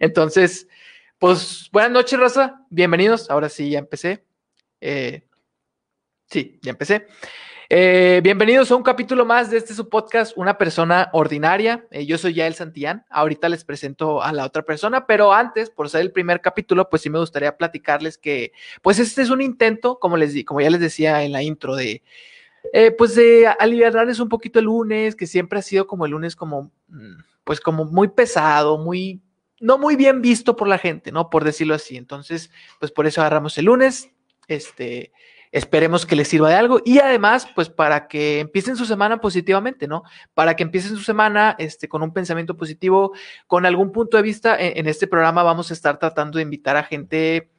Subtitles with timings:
[0.00, 0.68] Entonces,
[1.18, 2.64] pues buenas noches, Raza.
[2.70, 3.30] Bienvenidos.
[3.30, 4.24] Ahora sí, ya empecé.
[4.80, 5.24] Eh,
[6.26, 7.06] sí, ya empecé.
[7.70, 11.86] Eh, bienvenidos a un capítulo más de este su podcast, Una persona ordinaria.
[11.90, 13.04] Eh, yo soy Yael Santillán.
[13.10, 17.02] Ahorita les presento a la otra persona, pero antes, por ser el primer capítulo, pues
[17.02, 20.70] sí me gustaría platicarles que, pues este es un intento, como les di, como ya
[20.70, 22.02] les decía en la intro, de
[22.96, 26.70] pues de aliviarles un poquito el lunes, que siempre ha sido como el lunes como,
[26.88, 27.16] mm,
[27.48, 29.22] pues como muy pesado, muy,
[29.58, 31.30] no muy bien visto por la gente, ¿no?
[31.30, 31.96] Por decirlo así.
[31.96, 34.10] Entonces, pues por eso agarramos el lunes.
[34.48, 35.12] Este,
[35.50, 39.88] Esperemos que les sirva de algo y además, pues para que empiecen su semana positivamente,
[39.88, 40.02] ¿no?
[40.34, 43.12] Para que empiecen su semana este, con un pensamiento positivo,
[43.46, 44.54] con algún punto de vista.
[44.60, 47.50] En, este programa vamos a estar tratando de invitar a gente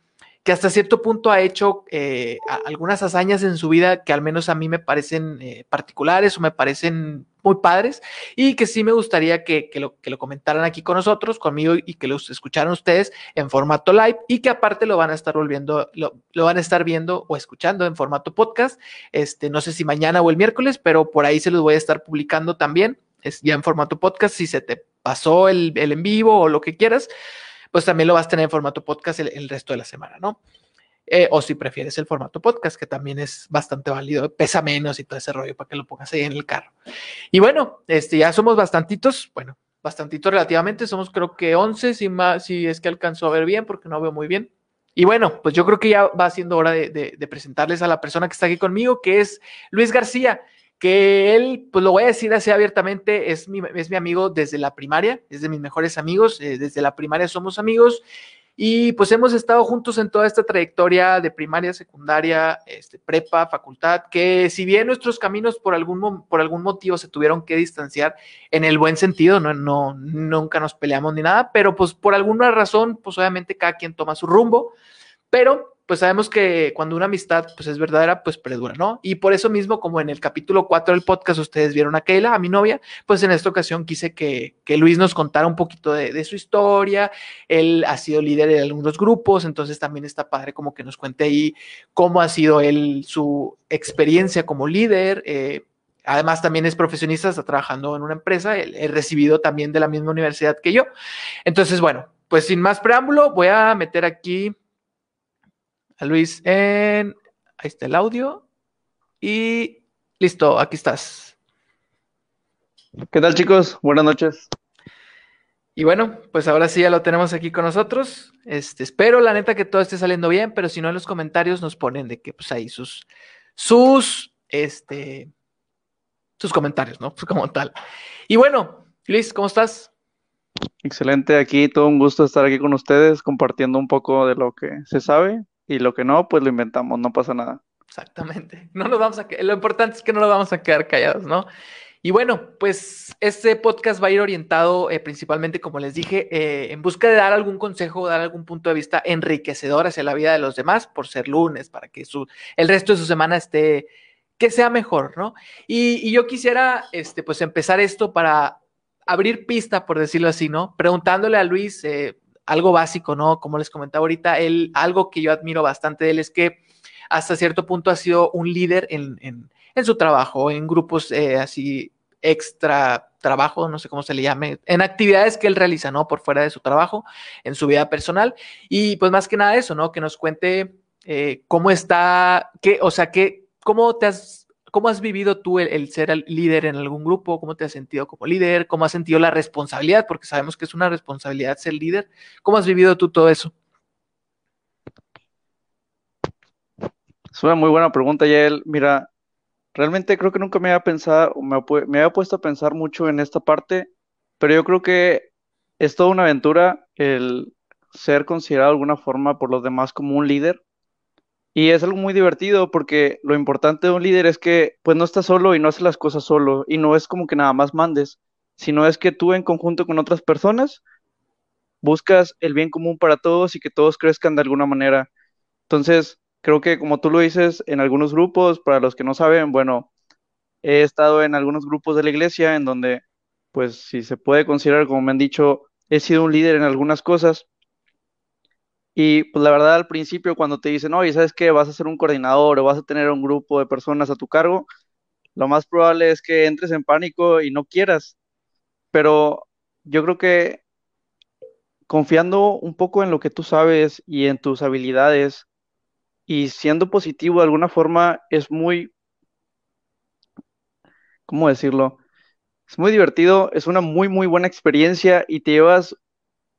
[0.43, 4.49] que hasta cierto punto ha hecho eh, algunas hazañas en su vida que al menos
[4.49, 8.01] a mí me parecen eh, particulares o me parecen muy padres
[8.35, 11.95] y que sí me gustaría que, lo, que lo comentaran aquí con nosotros, conmigo y
[11.95, 15.89] que los escucharan ustedes en formato live y que aparte lo van a estar volviendo,
[15.93, 18.79] lo, van a estar viendo o escuchando en formato podcast.
[19.11, 21.77] Este, no sé si mañana o el miércoles, pero por ahí se los voy a
[21.77, 22.99] estar publicando también,
[23.41, 26.77] ya en formato podcast, si se te pasó el, el en vivo o lo que
[26.77, 27.09] quieras,
[27.71, 30.39] pues también lo vas a tener en formato podcast el resto de la semana, ¿no?
[31.11, 35.05] Eh, o si prefieres el formato podcast, que también es bastante válido, pesa menos y
[35.05, 36.71] todo ese rollo para que lo pongas ahí en el carro.
[37.31, 42.45] Y bueno, este, ya somos bastantitos, bueno, bastantitos relativamente, somos creo que 11, si, más,
[42.45, 44.51] si es que alcanzó a ver bien, porque no veo muy bien.
[44.93, 48.27] Y bueno, pues yo creo que ya va siendo hora de, presentarles a la persona
[48.27, 50.41] que está aquí conmigo, que es Luis García,
[50.77, 54.59] que él, pues lo voy a decir así abiertamente, es mi, es mi amigo desde
[54.59, 58.03] la primaria, es de mis mejores amigos, eh, desde la primaria somos amigos
[58.61, 64.01] y pues hemos estado juntos en toda esta trayectoria de primaria, secundaria, este, prepa, facultad,
[64.11, 68.17] que si bien nuestros caminos por algún, por algún motivo se tuvieron que distanciar
[68.51, 72.51] en el buen sentido, no, no, nunca nos peleamos ni nada, pero pues por alguna
[72.51, 74.73] razón, pues obviamente cada quien toma su rumbo,
[75.29, 78.99] pero pues sabemos que cuando una amistad pues es verdadera, pues perdura, ¿no?
[79.01, 82.35] Y por eso mismo, como en el capítulo 4 del podcast ustedes vieron a Keila,
[82.35, 85.91] a mi novia, pues en esta ocasión quise que, que Luis nos contara un poquito
[85.91, 87.11] de, su historia,
[87.47, 91.23] él ha sido líder de algunos grupos, entonces también está padre como que nos cuente
[91.23, 91.55] ahí
[91.95, 95.63] cómo ha sido él, su experiencia como líder, eh,
[96.05, 100.11] Además, también es profesionista, está trabajando en una empresa, he recibido también de la misma
[100.11, 100.85] universidad que yo.
[101.45, 104.55] Entonces, bueno, pues sin más preámbulo, voy a meter aquí
[105.99, 107.15] a Luis en...
[107.57, 108.47] Ahí está el audio.
[109.19, 109.83] Y
[110.17, 111.37] listo, aquí estás.
[113.11, 113.77] ¿Qué tal chicos?
[113.81, 114.47] Buenas noches.
[115.75, 118.33] Y bueno, pues ahora sí ya lo tenemos aquí con nosotros.
[118.45, 121.61] Este, espero la neta que todo esté saliendo bien, pero si no en los comentarios
[121.61, 123.05] nos ponen de que pues ahí sus
[123.55, 125.29] sus este
[126.39, 127.13] sus comentarios, ¿no?
[127.13, 127.73] Pues como tal.
[128.27, 129.91] Y bueno, Luis, ¿cómo estás?
[130.83, 134.69] Excelente, aquí todo un gusto estar aquí con ustedes compartiendo un poco de lo que
[134.85, 137.61] se sabe y lo que no, pues lo inventamos, no pasa nada.
[137.87, 138.69] Exactamente.
[138.73, 141.45] No nos vamos a lo importante es que no nos vamos a quedar callados, ¿no?
[142.01, 146.71] Y bueno, pues este podcast va a ir orientado eh, principalmente, como les dije, eh,
[146.71, 150.31] en busca de dar algún consejo, dar algún punto de vista enriquecedor hacia la vida
[150.31, 152.25] de los demás, por ser lunes, para que su,
[152.55, 153.87] el resto de su semana esté,
[154.37, 155.33] que sea mejor, ¿no?
[155.67, 158.59] Y, yo quisiera, este, pues empezar esto para
[159.05, 160.75] abrir pista, por decirlo así, ¿no?
[160.77, 162.17] Preguntándole a Luis, eh,
[162.49, 163.39] algo básico, ¿no?
[163.39, 166.57] Como les comentaba ahorita, él, algo que yo admiro bastante de él es que
[167.07, 171.91] hasta cierto punto ha sido un líder en, en, su trabajo, en grupos eh, así
[172.21, 176.07] extra trabajo, no sé cómo se le llame, en actividades que él realiza, ¿no?
[176.07, 177.05] Por fuera de su trabajo,
[177.43, 178.33] en su vida personal.
[178.67, 179.91] Y pues más que nada eso, ¿no?
[179.91, 185.01] Que nos cuente eh, cómo está, qué, o sea, qué, cómo te has ¿Cómo has
[185.01, 187.39] vivido tú el, ser líder en algún grupo?
[187.39, 188.67] ¿Cómo te has sentido como líder?
[188.67, 190.05] ¿Cómo has sentido la responsabilidad?
[190.07, 192.09] Porque sabemos que es una responsabilidad ser líder.
[192.43, 193.53] ¿Cómo has vivido tú todo eso?
[197.31, 198.61] Es una muy buena pregunta, Yael.
[198.65, 199.09] Mira,
[199.73, 203.19] realmente creo que nunca me había pensado, me, me había puesto a pensar mucho en
[203.19, 203.91] esta parte,
[204.37, 205.31] pero yo creo que
[205.79, 207.53] es toda una aventura el
[207.93, 210.61] ser considerado de alguna forma por los demás como un líder
[211.53, 215.03] y es algo muy divertido porque lo importante de un líder es que pues no
[215.03, 217.73] estás solo y no haces las cosas solo y no es como que nada más
[217.73, 218.19] mandes,
[218.55, 220.83] sino es que tú en conjunto con otras personas
[221.81, 225.09] buscas el bien común para todos y que todos crezcan de alguna manera.
[225.63, 229.51] Entonces, creo que como tú lo dices, en algunos grupos, para los que no saben,
[229.51, 229.91] bueno,
[230.63, 233.01] he estado en algunos grupos de la iglesia en donde,
[233.51, 237.01] pues si se puede considerar, como me han dicho, he sido un líder en algunas
[237.01, 237.47] cosas
[239.01, 241.51] y pues la verdad al principio cuando te dicen, oye, ¿sabes qué?
[241.51, 244.27] Vas a ser un coordinador o vas a tener un grupo de personas a tu
[244.27, 244.67] cargo,
[245.35, 248.17] lo más probable es que entres en pánico y no quieras.
[248.91, 249.47] Pero
[249.85, 250.61] yo creo que
[251.87, 255.45] confiando un poco en lo que tú sabes y en tus habilidades
[256.25, 258.93] y siendo positivo de alguna forma es muy,
[261.25, 261.97] ¿cómo decirlo?
[262.69, 265.95] Es muy divertido, es una muy, muy buena experiencia y te llevas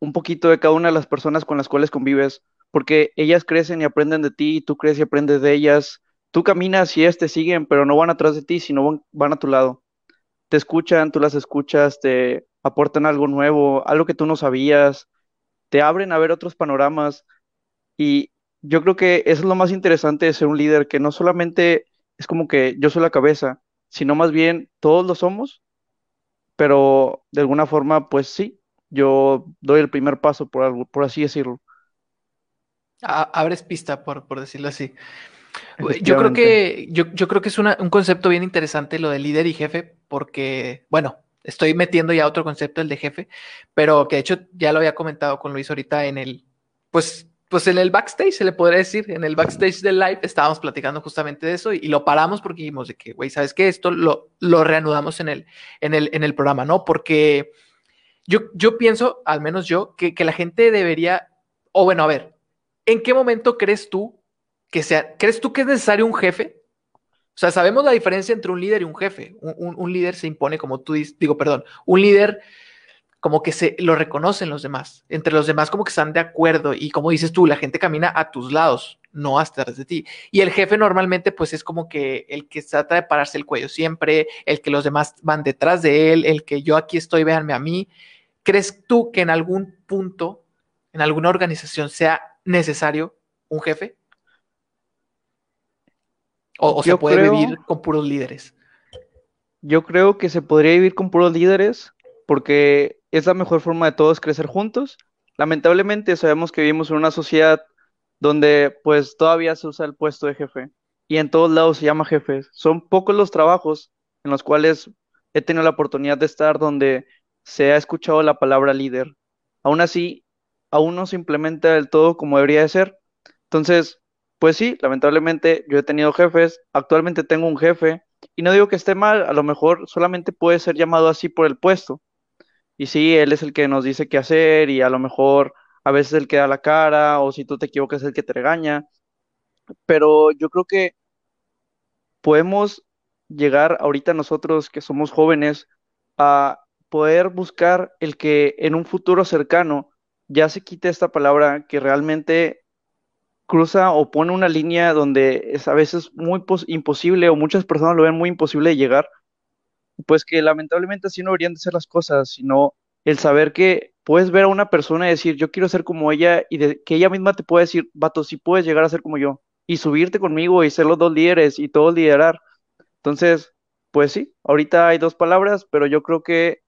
[0.00, 3.80] un poquito de cada una de las personas con las cuales convives, porque ellas crecen
[3.82, 6.02] y aprenden de ti, y tú creces y aprendes de ellas.
[6.32, 9.32] Tú caminas y ellas te siguen, pero no van atrás de ti, sino van, van
[9.32, 9.82] a tu lado.
[10.48, 15.08] Te escuchan, tú las escuchas, te aportan algo nuevo, algo que tú no sabías,
[15.70, 17.24] te abren a ver otros panoramas.
[17.96, 18.32] Y
[18.62, 21.86] yo creo que eso es lo más interesante de ser un líder, que no solamente
[22.18, 25.62] es como que yo soy la cabeza, sino más bien todos lo somos,
[26.56, 28.59] pero de alguna forma, pues sí,
[28.90, 31.60] yo doy el primer paso, por, algo, por así decirlo.
[33.00, 34.94] abres pista, por, por decirlo así.
[36.02, 39.18] Yo creo que, yo, yo creo que es una, un concepto bien interesante lo de
[39.18, 43.28] líder y jefe, porque, bueno, estoy metiendo ya otro concepto, el de jefe,
[43.74, 46.44] pero que de hecho ya lo había comentado con Luis ahorita en el,
[46.90, 50.60] pues, pues en el backstage, se le podría decir, en el backstage del live estábamos
[50.60, 53.68] platicando justamente de eso y, lo paramos porque dijimos de que, güey, ¿sabes qué?
[53.68, 55.46] Esto lo, lo reanudamos en el,
[55.80, 56.84] en, el, en el programa, ¿no?
[56.84, 57.50] Porque
[58.54, 61.28] yo, pienso, al menos yo, que, que la gente debería,
[61.72, 62.34] o bueno, a ver,
[62.86, 64.20] ¿en qué momento crees tú
[64.70, 66.60] que sea, crees tú que es necesario un jefe?
[67.30, 69.34] O sea, sabemos la diferencia entre un líder y un jefe.
[69.40, 72.42] Un, líder se impone, como tú dices, digo, perdón, un líder
[73.18, 75.04] como que se lo reconocen los demás.
[75.08, 78.12] Entre los demás como que están de acuerdo y como dices tú, la gente camina
[78.14, 80.06] a tus lados, no hasta de ti.
[80.30, 83.70] Y el jefe normalmente pues es como que el que trata de pararse el cuello
[83.70, 87.54] siempre, el que los demás van detrás de él, el que yo aquí estoy, véanme
[87.54, 87.88] a mí.
[88.42, 90.44] ¿Crees tú que en algún punto,
[90.92, 93.16] en alguna organización sea necesario
[93.48, 93.96] un jefe?
[96.58, 98.54] O, se puede vivir con puros líderes.
[99.62, 101.92] Yo creo que se podría vivir con puros líderes
[102.26, 104.98] porque es la mejor forma de todos crecer juntos.
[105.36, 107.62] Lamentablemente sabemos que vivimos en una sociedad
[108.20, 110.70] donde pues todavía se usa el puesto de jefe
[111.08, 112.48] y en todos lados se llama jefes.
[112.52, 113.90] Son pocos los trabajos
[114.22, 114.90] en los cuales
[115.32, 117.06] he tenido la oportunidad de estar donde
[117.50, 119.08] se ha escuchado la palabra líder.
[119.62, 120.24] Aún así,
[120.70, 122.98] aún no se implementa del todo como debería de ser.
[123.44, 124.00] Entonces,
[124.38, 128.02] pues sí, lamentablemente yo he tenido jefes, actualmente tengo un jefe
[128.36, 131.46] y no digo que esté mal, a lo mejor solamente puede ser llamado así por
[131.46, 132.00] el puesto.
[132.78, 135.54] Y sí, él es el que nos dice qué hacer y a lo mejor
[135.84, 138.32] a veces el que da la cara o si tú te equivocas el que te
[138.32, 138.86] regaña.
[139.86, 140.94] Pero yo creo que
[142.20, 142.84] podemos
[143.28, 145.68] llegar ahorita nosotros que somos jóvenes
[146.18, 146.58] a
[146.90, 149.90] poder buscar el que en un futuro cercano
[150.28, 152.62] ya se quite esta palabra que realmente
[153.46, 158.04] cruza o pone una línea donde es a veces muy imposible o muchas personas lo
[158.04, 159.08] ven muy imposible de llegar,
[160.06, 164.30] pues que lamentablemente así no deberían de ser las cosas, sino el saber que puedes
[164.30, 167.34] ver a una persona y decir, yo quiero ser como ella y que ella misma
[167.34, 170.70] te puede decir, vato, si puedes llegar a ser como yo y subirte conmigo y
[170.70, 172.40] ser los dos líderes y todos liderar.
[172.96, 173.52] Entonces,
[173.90, 176.62] pues sí, ahorita hay dos palabras, pero yo creo que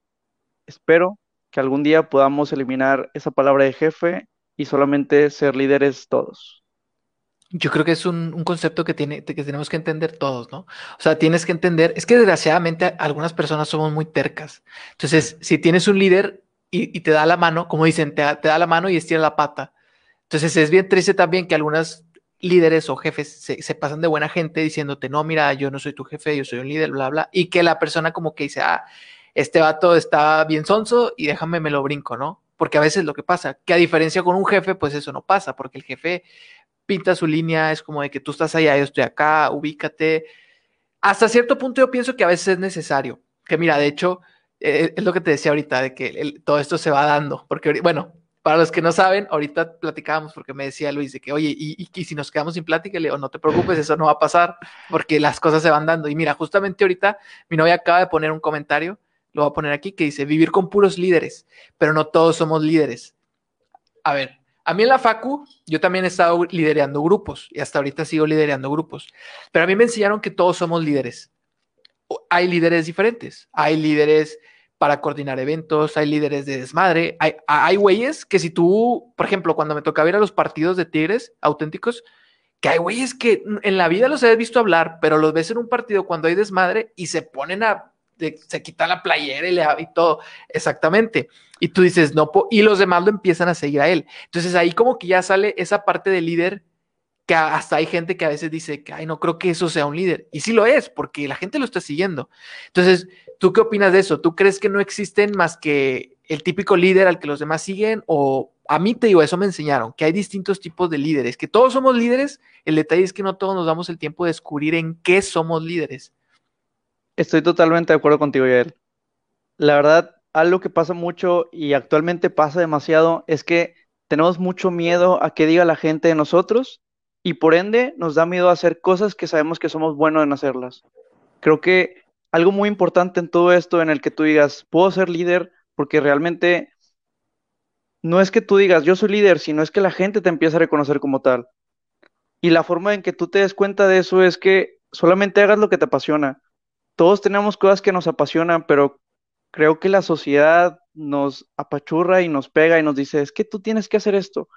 [0.67, 1.19] espero
[1.51, 4.27] que algún día podamos eliminar esa palabra de jefe
[4.57, 6.63] y solamente ser líderes todos.
[7.51, 10.59] Yo creo que es un, concepto que, tiene, que tenemos que entender todos, ¿no?
[10.59, 14.63] O sea, tienes que entender, es que desgraciadamente algunas personas somos muy tercas.
[14.93, 18.65] Entonces, si tienes un líder y, te da la mano, como dicen, te, da la
[18.65, 19.73] mano y estira la pata.
[20.23, 22.03] Entonces, es bien triste también que algunas
[22.39, 25.93] líderes o jefes se, se, pasan de buena gente diciéndote, no, mira, yo no soy
[25.93, 28.61] tu jefe, yo soy un líder, bla, bla, y que la persona como que dice,
[28.61, 28.83] ah,
[29.35, 32.41] este vato está bien sonso y déjame me lo brinco, ¿no?
[32.57, 35.25] Porque a veces lo que pasa, que a diferencia con un jefe, pues eso no
[35.25, 36.23] pasa, porque el jefe
[36.85, 40.25] pinta su línea, es como de que tú estás allá, yo estoy acá, ubícate.
[41.01, 44.21] Hasta cierto punto yo pienso que a veces es necesario, que mira, de hecho,
[44.59, 47.81] eh, es lo que te decía ahorita, de que todo esto se va dando, porque
[47.81, 48.13] bueno,
[48.43, 51.75] para los que no saben, ahorita platicábamos porque me decía Luis de que, oye, y,
[51.77, 54.19] y, si nos quedamos sin plática, le digo, no te preocupes, eso no va a
[54.19, 54.57] pasar,
[54.89, 56.09] porque las cosas se van dando.
[56.09, 57.17] Y mira, justamente ahorita
[57.49, 58.99] mi novia acaba de poner un comentario,
[59.33, 61.45] lo voy a poner aquí, que dice, vivir con puros líderes,
[61.77, 63.15] pero no todos somos líderes.
[64.03, 67.79] A ver, a mí en la Facu, yo también he estado liderando grupos y hasta
[67.79, 69.07] ahorita sigo liderando grupos,
[69.51, 71.31] pero a mí me enseñaron que todos somos líderes.
[72.29, 74.37] Hay líderes diferentes, hay líderes
[74.77, 79.55] para coordinar eventos, hay líderes de desmadre, hay, hay güeyes que si tú, por ejemplo,
[79.55, 82.03] cuando me tocaba ir a los partidos de Tigres auténticos,
[82.59, 85.57] que hay güeyes que en la vida los he visto hablar, pero los ves en
[85.57, 89.65] un partido cuando hay desmadre y se ponen a se quita la playera y, le,
[89.79, 91.29] y todo, exactamente.
[91.59, 94.05] Y tú dices, no, y los demás lo empiezan a seguir a él.
[94.25, 96.63] Entonces ahí como que ya sale esa parte de líder
[97.25, 99.85] que hasta hay gente que a veces dice que, ay, no creo que eso sea
[99.85, 100.27] un líder.
[100.31, 102.29] Y sí lo es, porque la gente lo está siguiendo.
[102.67, 103.07] Entonces,
[103.39, 104.19] ¿tú qué opinas de eso?
[104.19, 108.03] ¿Tú crees que no existen más que el típico líder al que los demás siguen
[108.07, 111.47] o a mí te digo, eso me enseñaron, que hay distintos tipos de líderes, que
[111.47, 114.75] todos somos líderes, el detalle es que no todos nos damos el tiempo de descubrir
[114.75, 116.13] en qué somos líderes.
[117.15, 118.75] Estoy totalmente de acuerdo contigo, Yael.
[119.57, 123.75] La verdad, algo que pasa mucho y actualmente pasa demasiado es que
[124.07, 126.81] tenemos mucho miedo a que diga la gente de nosotros
[127.23, 130.33] y por ende nos da miedo a hacer cosas que sabemos que somos buenos en
[130.33, 130.83] hacerlas.
[131.39, 135.09] Creo que algo muy importante en todo esto en el que tú digas, puedo ser
[135.09, 136.69] líder porque realmente
[138.03, 140.57] no es que tú digas, yo soy líder, sino es que la gente te empieza
[140.57, 141.47] a reconocer como tal.
[142.41, 145.57] Y la forma en que tú te des cuenta de eso es que solamente hagas
[145.57, 146.42] lo que te apasiona.
[146.95, 149.01] Todos tenemos cosas que nos apasionan, pero
[149.51, 153.59] creo que la sociedad nos apachurra y nos pega y nos dice, es que tú
[153.59, 154.47] tienes que hacer esto.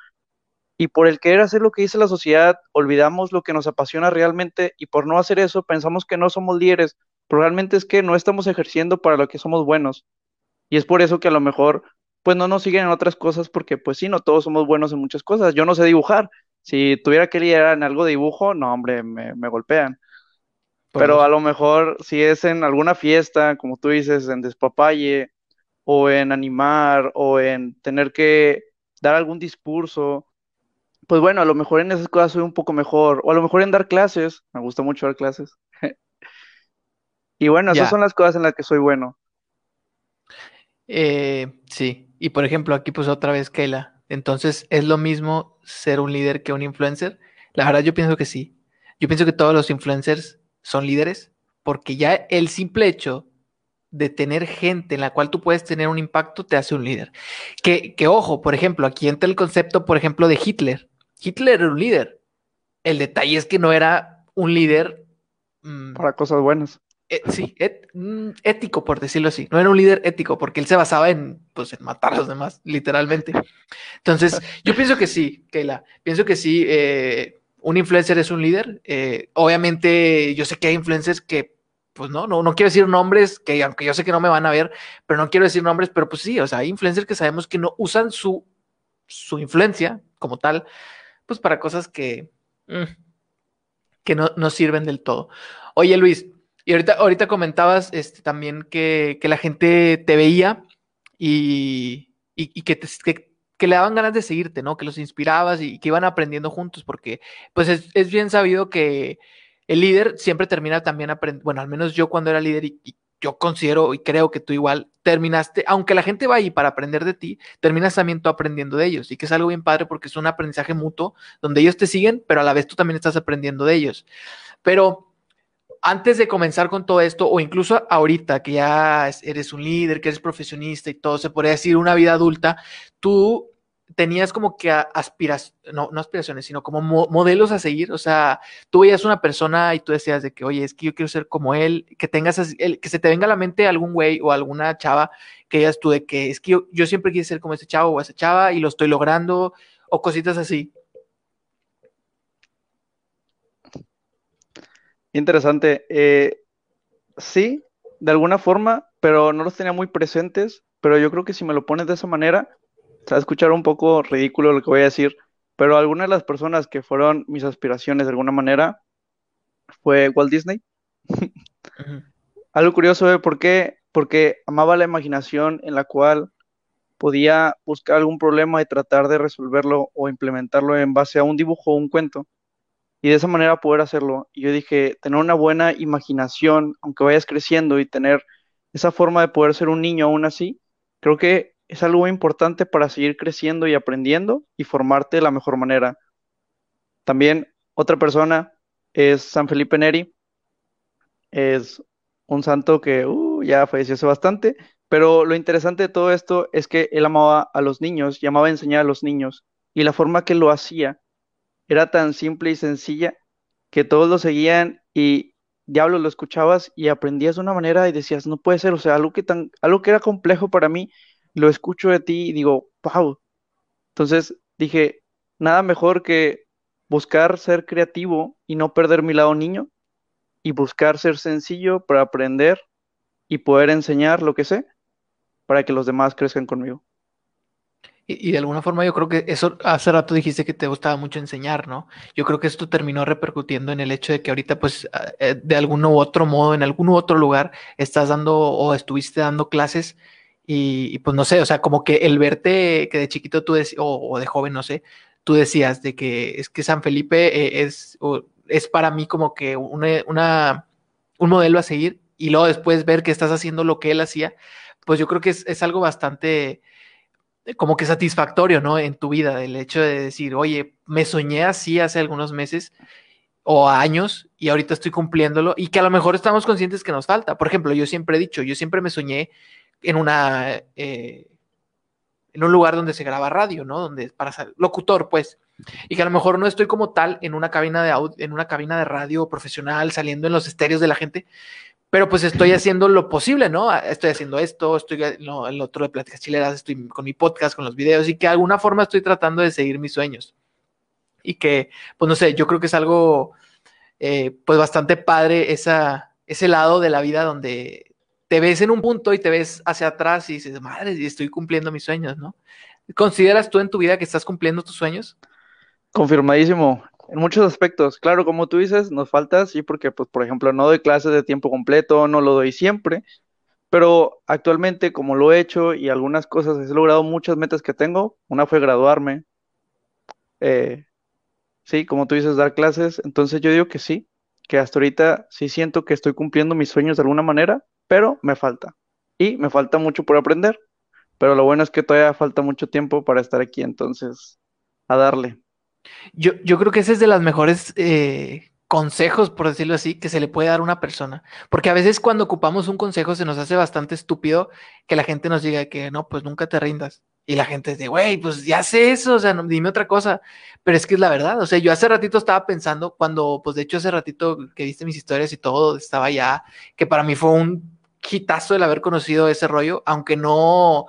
[0.78, 4.10] Y por el querer hacer lo que dice la sociedad, olvidamos lo que nos apasiona
[4.10, 6.96] realmente y por no hacer eso pensamos que no somos líderes,
[7.28, 10.04] pero realmente es que no estamos ejerciendo para lo que somos buenos.
[10.68, 11.84] Y es por eso que a lo mejor
[12.22, 14.98] pues no nos siguen en otras cosas porque pues sí, no todos somos buenos en
[14.98, 15.54] muchas cosas.
[15.54, 16.28] Yo no sé dibujar.
[16.62, 20.00] Si tuviera que liderar en algo de dibujo, no, hombre, me, golpean.
[20.98, 25.32] Pero a lo mejor si es en alguna fiesta, como tú dices, en despapalle,
[25.84, 28.64] o en animar, o en tener que
[29.00, 30.26] dar algún discurso,
[31.06, 33.42] pues bueno, a lo mejor en esas cosas soy un poco mejor, o a lo
[33.42, 35.56] mejor en dar clases, me gusta mucho dar clases.
[37.38, 39.16] y bueno, esas son las cosas en las que soy bueno.
[40.88, 44.02] Eh, sí, y por ejemplo, aquí pues otra vez Keila.
[44.08, 47.18] Entonces, ¿es lo mismo ser un líder que un influencer?
[47.54, 48.60] La verdad yo pienso que sí.
[48.98, 51.30] Yo pienso que todos los influencers son líderes
[51.62, 53.28] porque ya el simple hecho
[53.92, 57.12] de tener gente en la cual tú puedes tener un impacto te hace un líder.
[57.62, 60.90] Que, que ojo, por ejemplo, aquí entra el concepto, por ejemplo, de Hitler.
[61.20, 62.20] Hitler era un líder.
[62.82, 65.06] El detalle es que no era un líder
[65.62, 66.80] mm, para cosas buenas.
[67.08, 67.54] Eh, sí,
[67.94, 69.46] mm, ético, por decirlo así.
[69.52, 72.26] No era un líder ético, porque él se basaba en, pues, en matar a los
[72.28, 73.32] demás, literalmente.
[73.98, 75.84] Entonces, yo pienso que sí, Keila.
[76.02, 77.35] Pienso que sí, eh,
[77.66, 78.80] un influencer es un líder.
[78.84, 81.56] Eh, obviamente, yo sé que hay influencers que,
[81.94, 84.46] pues no, no, no quiero decir nombres, que aunque yo sé que no me van
[84.46, 84.70] a ver,
[85.04, 87.58] pero no quiero decir nombres, pero pues sí, o sea, hay influencers que sabemos que
[87.58, 88.46] no usan su,
[89.08, 90.64] su influencia como tal,
[91.26, 92.30] pues para cosas que,
[92.68, 92.84] mm,
[94.04, 95.28] que no, no sirven del todo.
[95.74, 96.24] Oye, Luis,
[96.64, 100.62] y ahorita, ahorita comentabas este, también que, la gente te veía
[101.18, 104.76] y, que, que, le daban ganas de seguirte, ¿no?
[104.76, 107.20] Que los inspirabas y que iban aprendiendo juntos, porque
[107.54, 109.18] pues es, bien sabido que
[109.66, 113.38] el líder siempre termina también aprendiendo, bueno, al menos yo cuando era líder y, yo
[113.38, 117.14] considero y creo que tú igual terminaste, aunque la gente va ahí para aprender de
[117.14, 120.16] ti, terminas también tú aprendiendo de ellos y que es algo bien padre porque es
[120.16, 123.64] un aprendizaje mutuo donde ellos te siguen, pero a la vez tú también estás aprendiendo
[123.64, 124.06] de ellos.
[124.62, 125.08] Pero
[125.86, 130.08] antes de comenzar con todo esto, o incluso ahorita que ya eres un líder, que
[130.08, 132.56] eres profesionista y todo, se podría decir una vida adulta,
[132.98, 133.52] tú
[133.94, 137.92] tenías como que aspiraciones, no, no aspiraciones, sino como modelos a seguir.
[137.92, 140.94] O sea, tú veías una persona y tú decías de que, oye, es que yo
[140.96, 143.92] quiero ser como él, que tengas, el, que se te venga a la mente algún
[143.92, 145.12] güey o alguna chava
[145.48, 147.92] que digas tú de que es que yo, yo siempre quise ser como ese chavo
[147.92, 149.54] o esa chava y lo estoy logrando,
[149.88, 150.72] o cositas así.
[155.16, 155.86] Interesante.
[155.88, 156.42] Eh,
[157.16, 157.64] sí,
[158.00, 160.62] de alguna forma, pero no los tenía muy presentes.
[160.80, 162.50] Pero yo creo que si me lo pones de esa manera,
[163.06, 165.16] se va a escuchar un poco ridículo lo que voy a decir.
[165.56, 168.82] Pero algunas de las personas que fueron mis aspiraciones de alguna manera
[169.82, 170.60] fue Walt Disney.
[172.52, 173.18] Algo curioso, ¿eh?
[173.18, 173.78] ¿por qué?
[173.92, 176.30] Porque amaba la imaginación en la cual
[176.98, 181.72] podía buscar algún problema y tratar de resolverlo o implementarlo en base a un dibujo
[181.72, 182.26] o un cuento
[183.06, 184.28] y de esa manera poder hacerlo.
[184.32, 188.24] Y yo dije, tener una buena imaginación, aunque vayas creciendo y tener
[188.72, 190.60] esa forma de poder ser un niño aún así,
[190.98, 195.56] creo que es algo importante para seguir creciendo y aprendiendo y formarte de la mejor
[195.56, 195.96] manera.
[197.04, 198.52] También otra persona
[198.92, 200.12] es San Felipe Neri.
[201.30, 201.80] Es
[202.26, 204.56] un santo que uh, ya falleció hace bastante,
[204.88, 208.50] pero lo interesante de todo esto es que él amaba a los niños y amaba
[208.50, 209.44] enseñar a los niños.
[209.74, 211.00] Y la forma que lo hacía
[211.68, 213.14] era tan simple y sencilla
[213.70, 215.34] que todos lo seguían y
[215.66, 218.94] diablo lo escuchabas y aprendías de una manera y decías, no puede ser, o sea,
[218.96, 220.90] algo que tan, algo que era complejo para mí,
[221.34, 223.18] lo escucho de ti y digo, wow.
[223.90, 225.00] Entonces dije,
[225.38, 226.44] nada mejor que
[226.88, 229.68] buscar ser creativo y no perder mi lado niño
[230.42, 232.60] y buscar ser sencillo para aprender
[233.28, 234.66] y poder enseñar lo que sé
[235.46, 236.84] para que los demás crezcan conmigo.
[238.08, 241.18] Y, de alguna forma yo creo que eso, hace rato dijiste que te gustaba mucho
[241.18, 241.88] enseñar, ¿no?
[242.14, 245.34] Yo creo que esto terminó repercutiendo en el hecho de que ahorita, pues, ah, eh,
[245.42, 249.48] de algún u otro modo, en algún u otro lugar, estás dando o estuviste dando
[249.48, 249.96] clases
[250.46, 253.78] Y, pues no sé, o sea, como que el verte que de chiquito tú decías,
[253.80, 254.84] o, de joven, no sé,
[255.24, 257.26] tú decías de que es que San Felipe
[257.60, 257.98] eh, es,
[258.48, 260.68] es para mí como que una, una,
[261.18, 264.34] un modelo a seguir y luego después ver que estás haciendo lo que él hacía,
[264.84, 266.62] pues yo creo que es, es algo bastante
[267.54, 268.78] como que satisfactorio, ¿no?
[268.78, 272.72] En tu vida, el hecho de decir, oye, me soñé así hace algunos meses
[273.44, 277.06] o años y ahorita estoy cumpliéndolo y que a lo mejor estamos conscientes que nos
[277.06, 277.38] falta.
[277.38, 279.30] Por ejemplo, yo siempre he dicho, yo siempre me soñé
[279.82, 281.28] en una, eh,
[282.32, 283.78] en un lugar donde se graba radio, ¿no?
[283.78, 285.38] Donde para ser locutor, pues,
[285.88, 288.32] y que a lo mejor no estoy como tal en una cabina de audio, en
[288.32, 291.26] una cabina de radio profesional, saliendo en los estéreos de la gente,
[291.90, 293.74] pero pues estoy haciendo lo posible, ¿no?
[293.74, 297.64] Estoy haciendo esto, estoy en el otro de Pláticas Chileras, estoy con mi podcast, con
[297.64, 300.34] los videos y que de alguna forma estoy tratando de seguir mis sueños.
[301.22, 303.32] Y que, pues no sé, yo creo que es algo,
[304.00, 307.94] eh, pues bastante padre esa, ese lado de la vida donde
[308.28, 311.70] te ves en un punto y te ves hacia atrás y dices, madre, estoy cumpliendo
[311.72, 312.34] mis sueños, ¿no?
[312.94, 315.16] ¿Consideras tú en tu vida que estás cumpliendo tus sueños?
[315.92, 317.98] Confirmadísimo, en muchos aspectos.
[317.98, 321.22] Claro, como tú dices, nos falta, sí, porque, pues, por ejemplo, no doy clases de
[321.22, 323.04] tiempo completo, no lo doy siempre,
[323.70, 328.18] pero actualmente, como lo he hecho y algunas cosas, he logrado muchas metas que tengo.
[328.28, 329.24] Una fue graduarme,
[330.40, 330.86] eh,
[331.64, 333.02] sí, como tú dices, dar clases.
[333.04, 334.08] Entonces yo digo que sí,
[334.48, 338.36] que hasta ahorita sí siento que estoy cumpliendo mis sueños de alguna manera, pero me
[338.36, 338.76] falta.
[339.18, 340.60] Y me falta mucho por aprender.
[341.18, 344.38] Pero lo bueno es que todavía falta mucho tiempo para estar aquí, entonces,
[344.88, 345.40] a darle.
[346.12, 350.08] Yo, yo creo que ese es de los mejores eh, consejos, por decirlo así, que
[350.08, 351.22] se le puede dar a una persona.
[351.50, 354.50] Porque a veces cuando ocupamos un consejo se nos hace bastante estúpido
[354.86, 357.02] que la gente nos diga que no, pues nunca te rindas.
[357.28, 360.20] Y la gente dice, güey, pues ya sé eso, o sea, no, dime otra cosa.
[360.62, 363.56] Pero es que es la verdad, o sea, yo hace ratito estaba pensando, cuando, pues
[363.56, 366.44] de hecho hace ratito que viste mis historias y todo, estaba ya,
[366.76, 367.78] que para mí fue un
[368.10, 370.86] hitazo el haber conocido ese rollo, aunque no,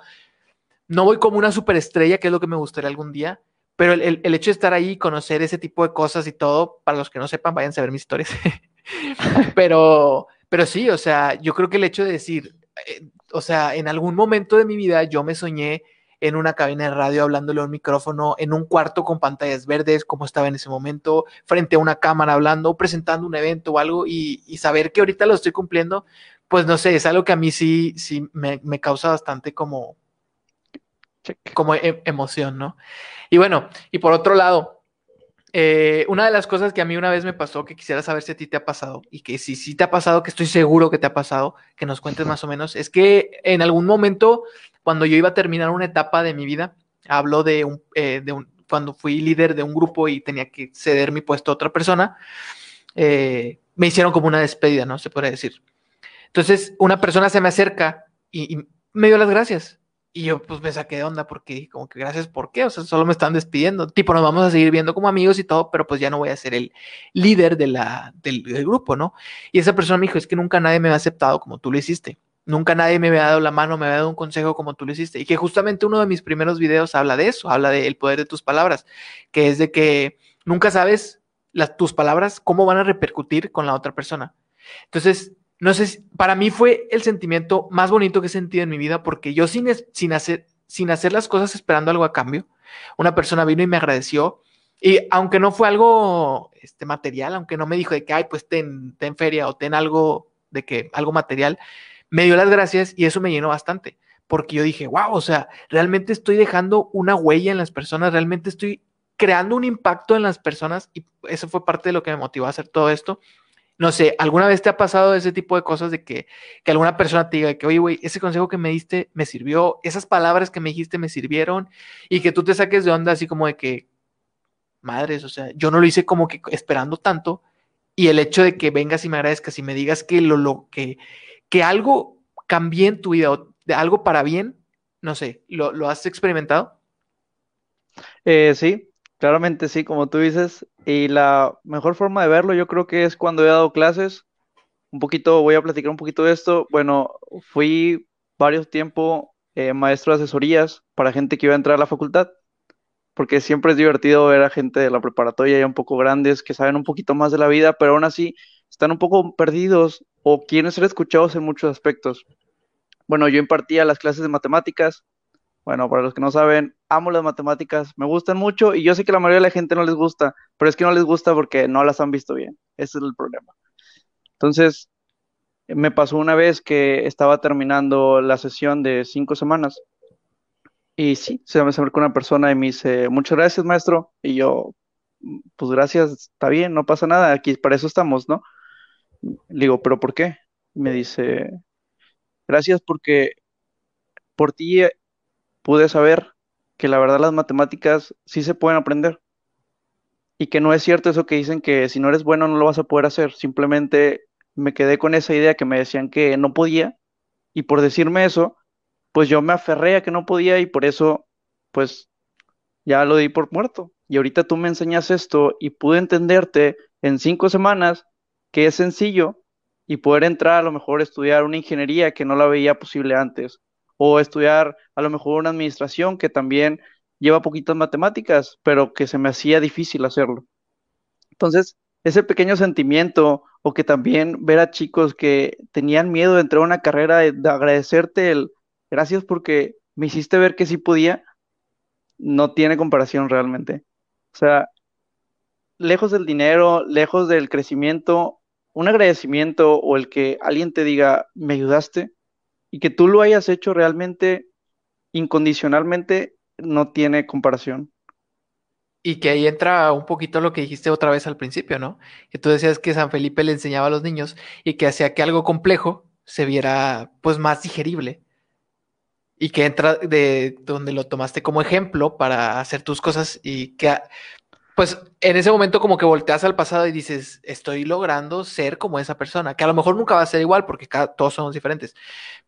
[0.87, 3.41] no voy como una superestrella, que es lo que me gustaría algún día,
[3.77, 6.97] pero el, el, hecho de estar ahí, conocer ese tipo de cosas y todo, para
[6.97, 8.29] los que no sepan, váyanse a ver mis historias.
[9.55, 12.55] pero, pero sí, o sea, yo creo que el hecho de decir,
[12.87, 15.83] eh, o sea, en algún momento de mi vida yo me soñé
[16.19, 20.05] en una cabina de radio hablándole a un micrófono, en un cuarto con pantallas verdes,
[20.05, 24.07] como estaba en ese momento, frente a una cámara hablando, presentando un evento o algo,
[24.07, 26.03] y, y saber que ahorita lo estoy cumpliendo,
[26.47, 29.95] pues no sé, es algo que a mí sí, sí me, me causa bastante como,
[31.53, 32.77] como e emoción, ¿no?
[33.29, 34.83] Y bueno, y por otro lado,
[35.53, 38.21] eh, una de las cosas que a mí una vez me pasó, que quisiera saber
[38.23, 40.45] si a ti te ha pasado, y que si sí te ha pasado, que estoy
[40.45, 43.85] seguro que te ha pasado, que nos cuentes más o menos, es que en algún
[43.85, 44.43] momento,
[44.83, 46.75] cuando yo iba a terminar una etapa de mi vida,
[47.07, 50.71] hablo de un, eh, de un cuando fui líder de un grupo y tenía que
[50.73, 52.17] ceder mi puesto a otra persona,
[52.95, 54.99] eh, me hicieron como una despedida, ¿no?
[54.99, 55.61] Se puede decir.
[56.27, 59.79] Entonces, una persona se me acerca y, y me dio las gracias.
[60.13, 62.65] Y yo pues me saqué de onda porque como que gracias, ¿por qué?
[62.65, 63.87] O sea, solo me están despidiendo.
[63.87, 66.29] Tipo, nos vamos a seguir viendo como amigos y todo, pero pues ya no voy
[66.29, 66.73] a ser el
[67.13, 69.13] líder de la, del, grupo, ¿no?
[69.51, 71.77] Y esa persona me dijo, es que nunca nadie me ha aceptado como tú lo
[71.77, 72.17] hiciste.
[72.45, 74.93] Nunca nadie me había dado la mano, me había dado un consejo como tú lo
[74.93, 75.19] hiciste.
[75.19, 78.25] Y que justamente uno de mis primeros videos habla de eso, habla del poder de
[78.25, 78.85] tus palabras,
[79.31, 83.75] que es de que nunca sabes las, tus palabras cómo van a repercutir con la
[83.75, 84.33] otra persona.
[84.85, 88.77] Entonces, no sé, para mí fue el sentimiento más bonito que he sentido en mi
[88.77, 92.47] vida porque yo sin, sin, hacer, sin hacer las cosas esperando algo a cambio,
[92.97, 94.41] una persona vino y me agradeció.
[94.79, 98.47] Y aunque no fue algo este, material, aunque no me dijo de que, ay, pues
[98.47, 101.57] ten, ten feria o ten algo de que, algo material,
[102.09, 103.97] me dio las gracias y eso me llenó bastante.
[104.27, 108.49] Porque yo dije, wow, o sea, realmente estoy dejando una huella en las personas, realmente
[108.49, 108.83] estoy
[109.15, 112.45] creando un impacto en las personas y eso fue parte de lo que me motivó
[112.45, 113.19] a hacer todo esto.
[113.77, 116.27] No sé, ¿alguna vez te ha pasado ese tipo de cosas de que,
[116.63, 119.79] que alguna persona te diga que, oye, güey, ese consejo que me diste me sirvió,
[119.83, 121.69] esas palabras que me dijiste me sirvieron
[122.09, 123.87] y que tú te saques de onda así como de que,
[124.81, 127.43] madres, o sea, yo no lo hice como que esperando tanto
[127.95, 130.69] y el hecho de que vengas y me agradezcas y me digas que lo, lo
[130.71, 130.97] que,
[131.49, 134.57] que algo cambie en tu vida o de algo para bien,
[135.01, 136.79] no sé, ¿lo, lo has experimentado?
[138.25, 142.85] Eh, sí, Claramente sí, como tú dices, y la mejor forma de verlo yo creo
[142.85, 144.25] que es cuando he dado clases.
[144.91, 146.67] Un poquito, voy a platicar un poquito de esto.
[146.71, 151.79] Bueno, fui varios tiempo eh, maestro de asesorías para gente que iba a entrar a
[151.79, 152.29] la facultad,
[153.15, 156.53] porque siempre es divertido ver a gente de la preparatoria ya un poco grandes que
[156.53, 158.35] saben un poquito más de la vida, pero aún así
[158.69, 162.25] están un poco perdidos o quieren ser escuchados en muchos aspectos.
[163.07, 165.05] Bueno, yo impartía las clases de matemáticas,
[165.67, 169.03] bueno, para los que no saben, amo las matemáticas, me gustan mucho y yo sé
[169.03, 171.33] que la mayoría de la gente no les gusta, pero es que no les gusta
[171.33, 172.57] porque no las han visto bien.
[172.77, 173.51] Ese es el problema.
[174.35, 174.89] Entonces,
[175.67, 179.81] me pasó una vez que estaba terminando la sesión de cinco semanas
[180.95, 184.13] y sí, se me acercó una persona y me dice, muchas gracias, maestro.
[184.21, 184.73] Y yo,
[185.57, 188.41] pues gracias, está bien, no pasa nada, aquí para eso estamos, ¿no?
[189.21, 190.37] Le digo, ¿pero por qué?
[190.73, 191.51] Me dice,
[192.47, 193.33] gracias porque
[194.35, 194.83] por ti
[195.67, 196.31] pude saber
[196.77, 199.19] que la verdad las matemáticas sí se pueden aprender
[200.37, 202.63] y que no es cierto eso que dicen que si no eres bueno no lo
[202.63, 203.33] vas a poder hacer.
[203.33, 204.21] Simplemente
[204.55, 206.97] me quedé con esa idea que me decían que no podía
[207.53, 208.55] y por decirme eso,
[209.11, 211.27] pues yo me aferré a que no podía y por eso,
[211.73, 212.09] pues
[212.85, 213.91] ya lo di por muerto.
[214.07, 218.05] Y ahorita tú me enseñas esto y pude entenderte en cinco semanas
[218.53, 219.43] que es sencillo
[219.85, 223.15] y poder entrar a lo mejor a estudiar una ingeniería que no la veía posible
[223.15, 223.59] antes
[223.97, 226.81] o estudiar a lo mejor una administración que también
[227.19, 230.45] lleva poquitas matemáticas, pero que se me hacía difícil hacerlo.
[231.31, 236.61] Entonces, ese pequeño sentimiento o que también ver a chicos que tenían miedo de entrar
[236.61, 238.51] a una carrera, de agradecerte el
[238.89, 241.23] gracias porque me hiciste ver que sí podía,
[242.17, 243.83] no tiene comparación realmente.
[244.33, 244.69] O sea,
[245.77, 248.39] lejos del dinero, lejos del crecimiento,
[248.73, 252.11] un agradecimiento o el que alguien te diga, me ayudaste,
[252.71, 254.47] y que tú lo hayas hecho realmente
[255.13, 257.91] incondicionalmente, no tiene comparación.
[259.03, 261.97] Y que ahí entra un poquito lo que dijiste otra vez al principio, ¿no?
[262.29, 265.23] Que tú decías que San Felipe le enseñaba a los niños y que hacía que
[265.23, 268.21] algo complejo se viera pues más digerible.
[269.39, 273.97] Y que entra de donde lo tomaste como ejemplo para hacer tus cosas y que
[274.77, 278.99] pues en ese momento como que volteas al pasado y dices, estoy logrando ser como
[278.99, 280.87] esa persona, que a lo mejor nunca va a ser igual porque
[281.17, 281.95] todos somos diferentes,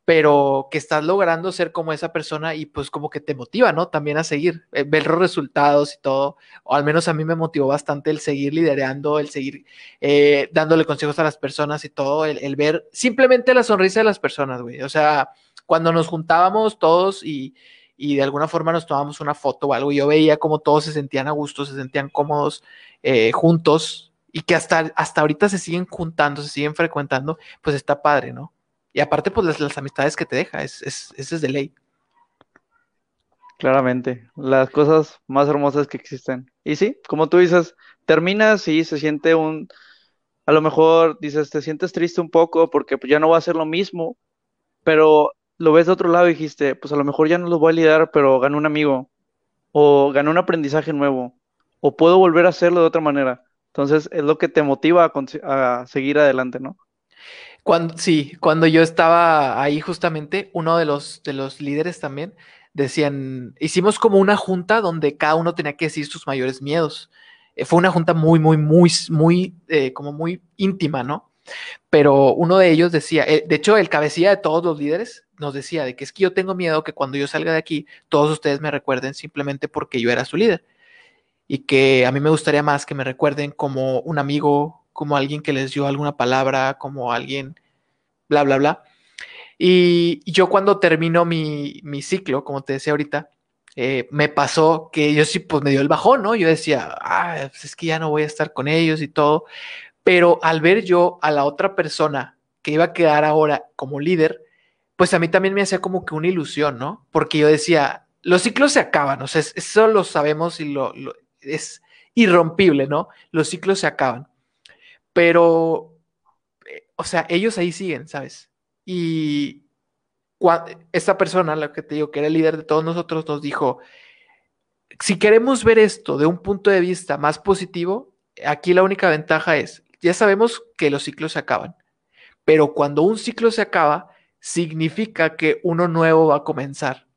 [0.06, 3.88] pero que estás logrando ser como esa persona y pues como que te motiva, ¿no?
[3.88, 7.34] También a seguir, eh, ver los resultados y todo, o al menos a mí me
[7.34, 9.66] motivó bastante el seguir liderando, el seguir
[10.00, 14.04] eh, dándole consejos a las personas y todo, el, el ver simplemente la sonrisa de
[14.04, 15.32] las personas, güey, o sea,
[15.66, 17.56] cuando nos juntábamos todos y
[18.02, 19.92] y de alguna forma nos tomamos una foto o algo.
[19.92, 22.64] Yo veía como todos se sentían a gusto, se sentían cómodos
[23.04, 28.02] eh, juntos y que hasta, hasta ahorita se siguen juntando, se siguen frecuentando, pues está
[28.02, 28.54] padre, ¿no?
[28.94, 31.74] Y aparte, pues las, amistades que te deja, es, es, es de ley.
[33.58, 36.50] Claramente, las cosas más hermosas que existen.
[36.64, 39.68] Y sí, como tú dices, terminas y se siente un,
[40.46, 43.42] a lo mejor dices, te sientes triste un poco porque pues, ya no va a
[43.42, 44.18] ser lo mismo,
[44.84, 47.60] pero lo ves de otro lado y dijiste, pues a lo mejor ya no lo
[47.60, 49.12] voy a lidiar, pero gané un amigo,
[49.72, 51.36] o gané un aprendizaje nuevo,
[51.82, 53.44] o puedo volver a hacerlo de otra manera.
[53.68, 55.12] Entonces es lo que te motiva
[55.44, 56.78] a, seguir adelante, ¿no?
[57.64, 62.34] Cuando, sí, cuando yo estaba ahí justamente, uno de los, de los líderes también
[62.74, 67.12] decían, hicimos como una junta donde cada uno tenía que decir sus mayores miedos.
[67.56, 71.29] Eh, fue una junta muy, muy, muy, muy, eh, como muy íntima, ¿no?
[71.90, 75.54] Pero uno de ellos decía, eh, de hecho, el cabecilla de todos los líderes nos
[75.54, 78.32] decía de que es que yo tengo miedo que cuando yo salga de aquí, todos
[78.32, 80.66] ustedes me recuerden simplemente porque yo era su líder.
[81.48, 85.42] Y que a mí me gustaría más que me recuerden como un amigo, como alguien
[85.42, 87.60] que les dio alguna palabra, como alguien,
[88.28, 88.84] bla, bla, bla.
[89.58, 93.32] Y yo cuando termino mi, ciclo, como te decía ahorita,
[93.76, 96.36] eh, me pasó que yo sí, pues me dio el bajón, ¿no?
[96.36, 99.46] Yo decía, ah, pues es que ya no voy a estar con ellos y todo.
[100.04, 104.42] Pero al ver yo a la otra persona que iba a quedar ahora como líder,
[104.96, 107.08] pues a mí también me hacía como que una ilusión, ¿no?
[107.12, 110.94] Porque yo decía, los ciclos se acaban, o sea, eso lo sabemos y lo,
[111.42, 111.82] es
[112.14, 113.10] irrompible, ¿no?
[113.32, 114.28] Los ciclos se acaban.
[115.14, 115.96] Pero,
[116.66, 118.50] eh, o sea, ellos ahí siguen, ¿sabes?
[118.86, 119.64] Y
[120.92, 123.80] esta persona, la que te digo que era el líder de todos nosotros, nos dijo,
[125.00, 129.58] si queremos ver esto de un punto de vista más positivo, aquí la única ventaja
[129.58, 131.76] es, ya sabemos que los ciclos se acaban,
[132.46, 134.10] pero cuando un ciclo se acaba,
[134.40, 137.08] significa que uno nuevo va a comenzar.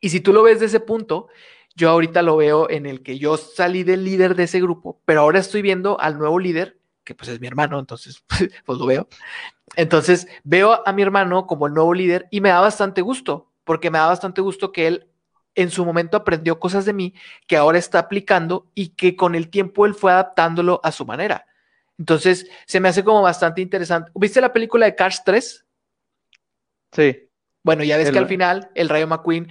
[0.00, 1.28] Y si tú lo ves de ese punto,
[1.74, 5.20] yo ahorita lo veo en el que yo salí del líder de ese grupo, pero
[5.20, 8.24] ahora estoy viendo al nuevo líder, que pues es mi hermano, entonces
[8.64, 9.08] pues lo veo.
[9.76, 13.90] Entonces veo a mi hermano como el nuevo líder y me da bastante gusto, porque
[13.90, 15.08] me da bastante gusto que él
[15.54, 17.14] en su momento aprendió cosas de mí
[17.46, 21.46] que ahora está aplicando y que con el tiempo él fue adaptándolo a su manera.
[21.98, 24.10] Entonces se me hace como bastante interesante.
[24.14, 25.66] ¿Viste la película de Cars 3?
[26.92, 27.28] Sí.
[27.62, 29.48] Bueno, ya ves que al final el Rayo McQueen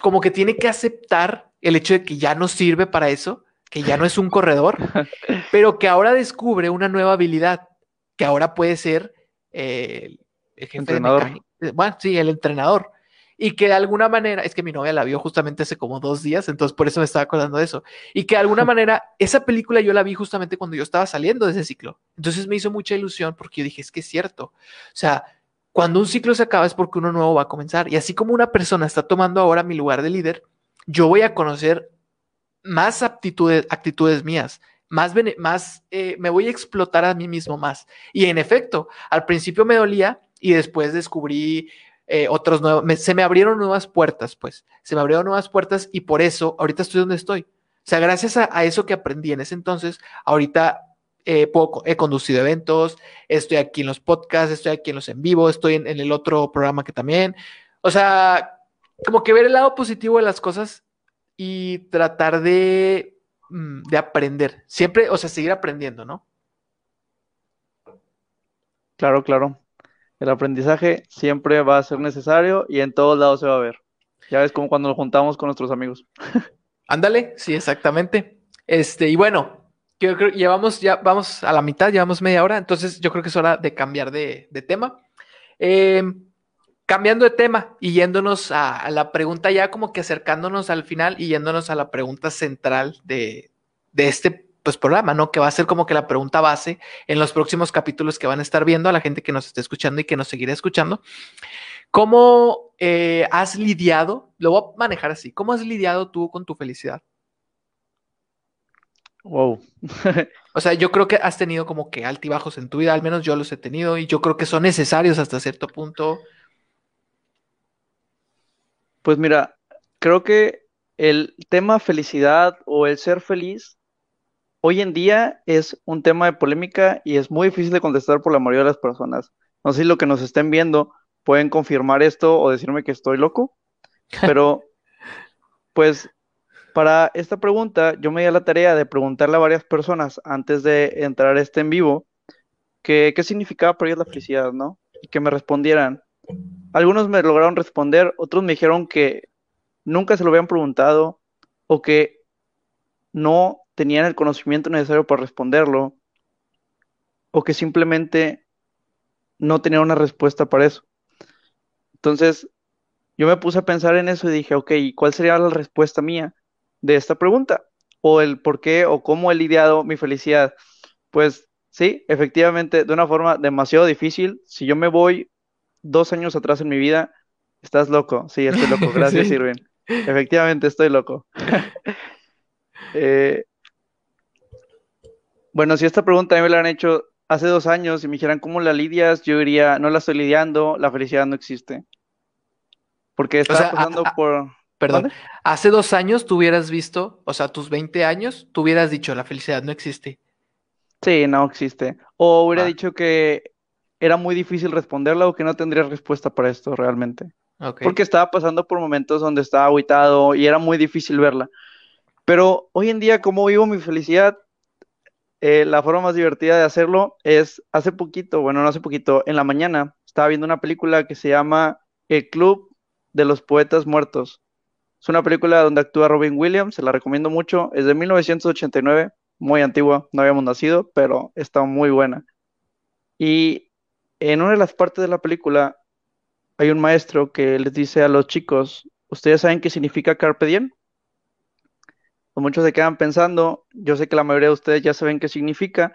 [0.00, 3.82] como que tiene que aceptar el hecho de que ya no sirve para eso, que
[3.82, 4.76] ya no es un corredor,
[5.52, 7.68] pero que ahora descubre una nueva habilidad,
[8.16, 9.14] que ahora puede ser
[9.52, 10.16] eh,
[10.56, 11.32] el jefe entrenador.
[11.60, 12.90] de Bueno, sí, el entrenador.
[13.38, 16.22] Y que de alguna manera, es que mi novia la vio justamente hace como dos
[16.22, 19.44] días, entonces por eso me estaba acordando de eso, y que de alguna manera esa
[19.44, 22.70] película yo la vi justamente cuando yo estaba saliendo de ese ciclo, entonces me hizo
[22.70, 24.52] mucha ilusión porque yo dije, es que es cierto, o
[24.92, 25.24] sea,
[25.72, 28.34] cuando un ciclo se acaba es porque uno nuevo va a comenzar, y así como
[28.34, 30.42] una persona está tomando ahora mi lugar de líder,
[30.86, 31.90] yo voy a conocer
[32.64, 37.86] más aptitudes, actitudes mías, más, más eh, me voy a explotar a mí mismo más.
[38.12, 41.70] Y en efecto, al principio me dolía y después descubrí
[42.08, 46.00] eh, otros nuevos, se me abrieron nuevas puertas, pues, se me abrieron nuevas puertas y
[46.00, 47.42] por eso ahorita estoy donde estoy.
[47.42, 50.82] O sea, gracias a, eso que aprendí en ese entonces, ahorita
[51.24, 51.50] eh,
[51.84, 55.74] he conducido eventos, estoy aquí en los podcasts, estoy aquí en los en vivo, estoy
[55.74, 57.34] en, en el otro programa que también.
[57.80, 58.60] O sea,
[59.04, 60.84] como que ver el lado positivo de las cosas
[61.36, 63.18] y tratar de
[63.50, 64.64] Mm, de aprender.
[64.66, 66.26] Siempre, o sea, seguir aprendiendo, ¿no?
[68.96, 69.58] Claro, claro.
[70.20, 73.78] El aprendizaje siempre va a ser necesario y en todos lados se va a ver.
[74.30, 76.04] Ya ves como cuando nos juntamos con nuestros amigos.
[76.88, 78.38] Ándale, sí, exactamente.
[78.66, 83.00] Este, y bueno, yo creo llevamos, ya vamos a la mitad, llevamos media hora, entonces
[83.00, 85.00] yo creo que es hora de cambiar de, tema.
[85.58, 86.02] Eh,
[86.88, 91.28] cambiando de tema y yéndonos a, la pregunta ya como que acercándonos al final y
[91.28, 93.50] yéndonos a la pregunta central de,
[93.94, 95.30] este pues, programa, ¿no?
[95.30, 98.40] Que va a ser como que la pregunta base en los próximos capítulos que van
[98.40, 101.00] a estar viendo a la gente que nos esté escuchando y que nos seguirá escuchando.
[101.90, 106.54] ¿Cómo eh, has lidiado, lo voy a manejar así, cómo has lidiado tú con tu
[106.54, 107.02] felicidad?
[109.24, 109.60] Wow.
[110.54, 113.22] o sea, yo creo que has tenido como que altibajos en tu vida, al menos
[113.24, 116.18] yo los he tenido y yo creo que son necesarios hasta cierto punto
[119.02, 119.56] pues mira,
[119.98, 120.66] creo que
[120.98, 123.77] el tema felicidad o el ser feliz
[124.60, 128.32] hoy en día es un tema de polémica y es muy difícil de contestar por
[128.32, 129.32] la mayoría de las personas.
[129.64, 130.92] No sé si lo que nos estén viendo
[131.24, 133.56] pueden confirmar esto o decirme que estoy loco,
[134.20, 134.62] pero
[135.72, 136.10] pues
[136.74, 140.62] para esta pregunta yo me di a la tarea de preguntarle a varias personas antes
[140.62, 142.06] de entrar a este en vivo
[142.82, 144.78] que, qué significaba para ellos la felicidad, ¿no?
[145.02, 146.02] Y que me respondieran.
[146.72, 149.28] Algunos me lograron responder, otros me dijeron que
[149.84, 151.20] nunca se lo habían preguntado
[151.66, 152.20] o que
[153.12, 155.94] no tenían el conocimiento necesario para responderlo
[157.30, 158.44] o que simplemente
[159.38, 160.82] no tenían una respuesta para eso.
[161.94, 162.48] Entonces,
[163.16, 166.34] yo me puse a pensar en eso y dije, ok, ¿cuál sería la respuesta mía
[166.80, 167.62] de esta pregunta?
[168.00, 170.54] O el por qué o cómo he lidiado mi felicidad.
[171.10, 174.40] Pues sí, efectivamente, de una forma demasiado difícil.
[174.44, 175.30] Si yo me voy
[175.82, 177.12] dos años atrás en mi vida,
[177.62, 178.28] estás loco.
[178.28, 178.92] Sí, estoy loco.
[178.92, 179.62] Gracias, Irving.
[179.86, 181.28] Efectivamente, estoy loco.
[182.94, 183.44] Eh,
[185.58, 188.12] bueno, si esta pregunta a mí me la han hecho hace dos años y me
[188.12, 191.82] dijeran cómo la lidias, yo diría, no la estoy lidiando, la felicidad no existe.
[193.16, 194.52] Porque está pasando por...
[194.78, 195.10] Perdón,
[195.42, 199.24] hace dos años tú hubieras visto, o sea, tus 20 años, tú hubieras dicho, la
[199.24, 200.20] felicidad no existe.
[201.02, 201.98] Sí, no existe.
[202.16, 202.66] O hubiera ah.
[202.66, 203.50] dicho que
[203.98, 207.32] era muy difícil responderla o que no tendría respuesta para esto realmente.
[207.82, 211.50] Porque estaba pasando por momentos donde estaba aguitado y era muy difícil verla.
[212.24, 214.38] Pero hoy en día, como vivo mi felicidad,
[215.40, 219.36] eh, la forma más divertida de hacerlo es hace poquito, bueno, no hace poquito, en
[219.36, 222.74] la mañana estaba viendo una película que se llama El Club
[223.12, 224.42] de los Poetas Muertos.
[225.00, 229.62] Es una película donde actúa Robin Williams, se la recomiendo mucho, es de 1989, muy
[229.62, 232.24] antigua, no habíamos nacido, pero está muy buena.
[233.18, 233.70] Y
[234.20, 235.76] en una de las partes de la película
[236.58, 240.70] hay un maestro que les dice a los chicos, ¿ustedes saben qué significa carpe diem?
[242.38, 245.28] Pues muchos se quedan pensando, yo sé que la mayoría de ustedes ya saben qué
[245.28, 245.92] significa,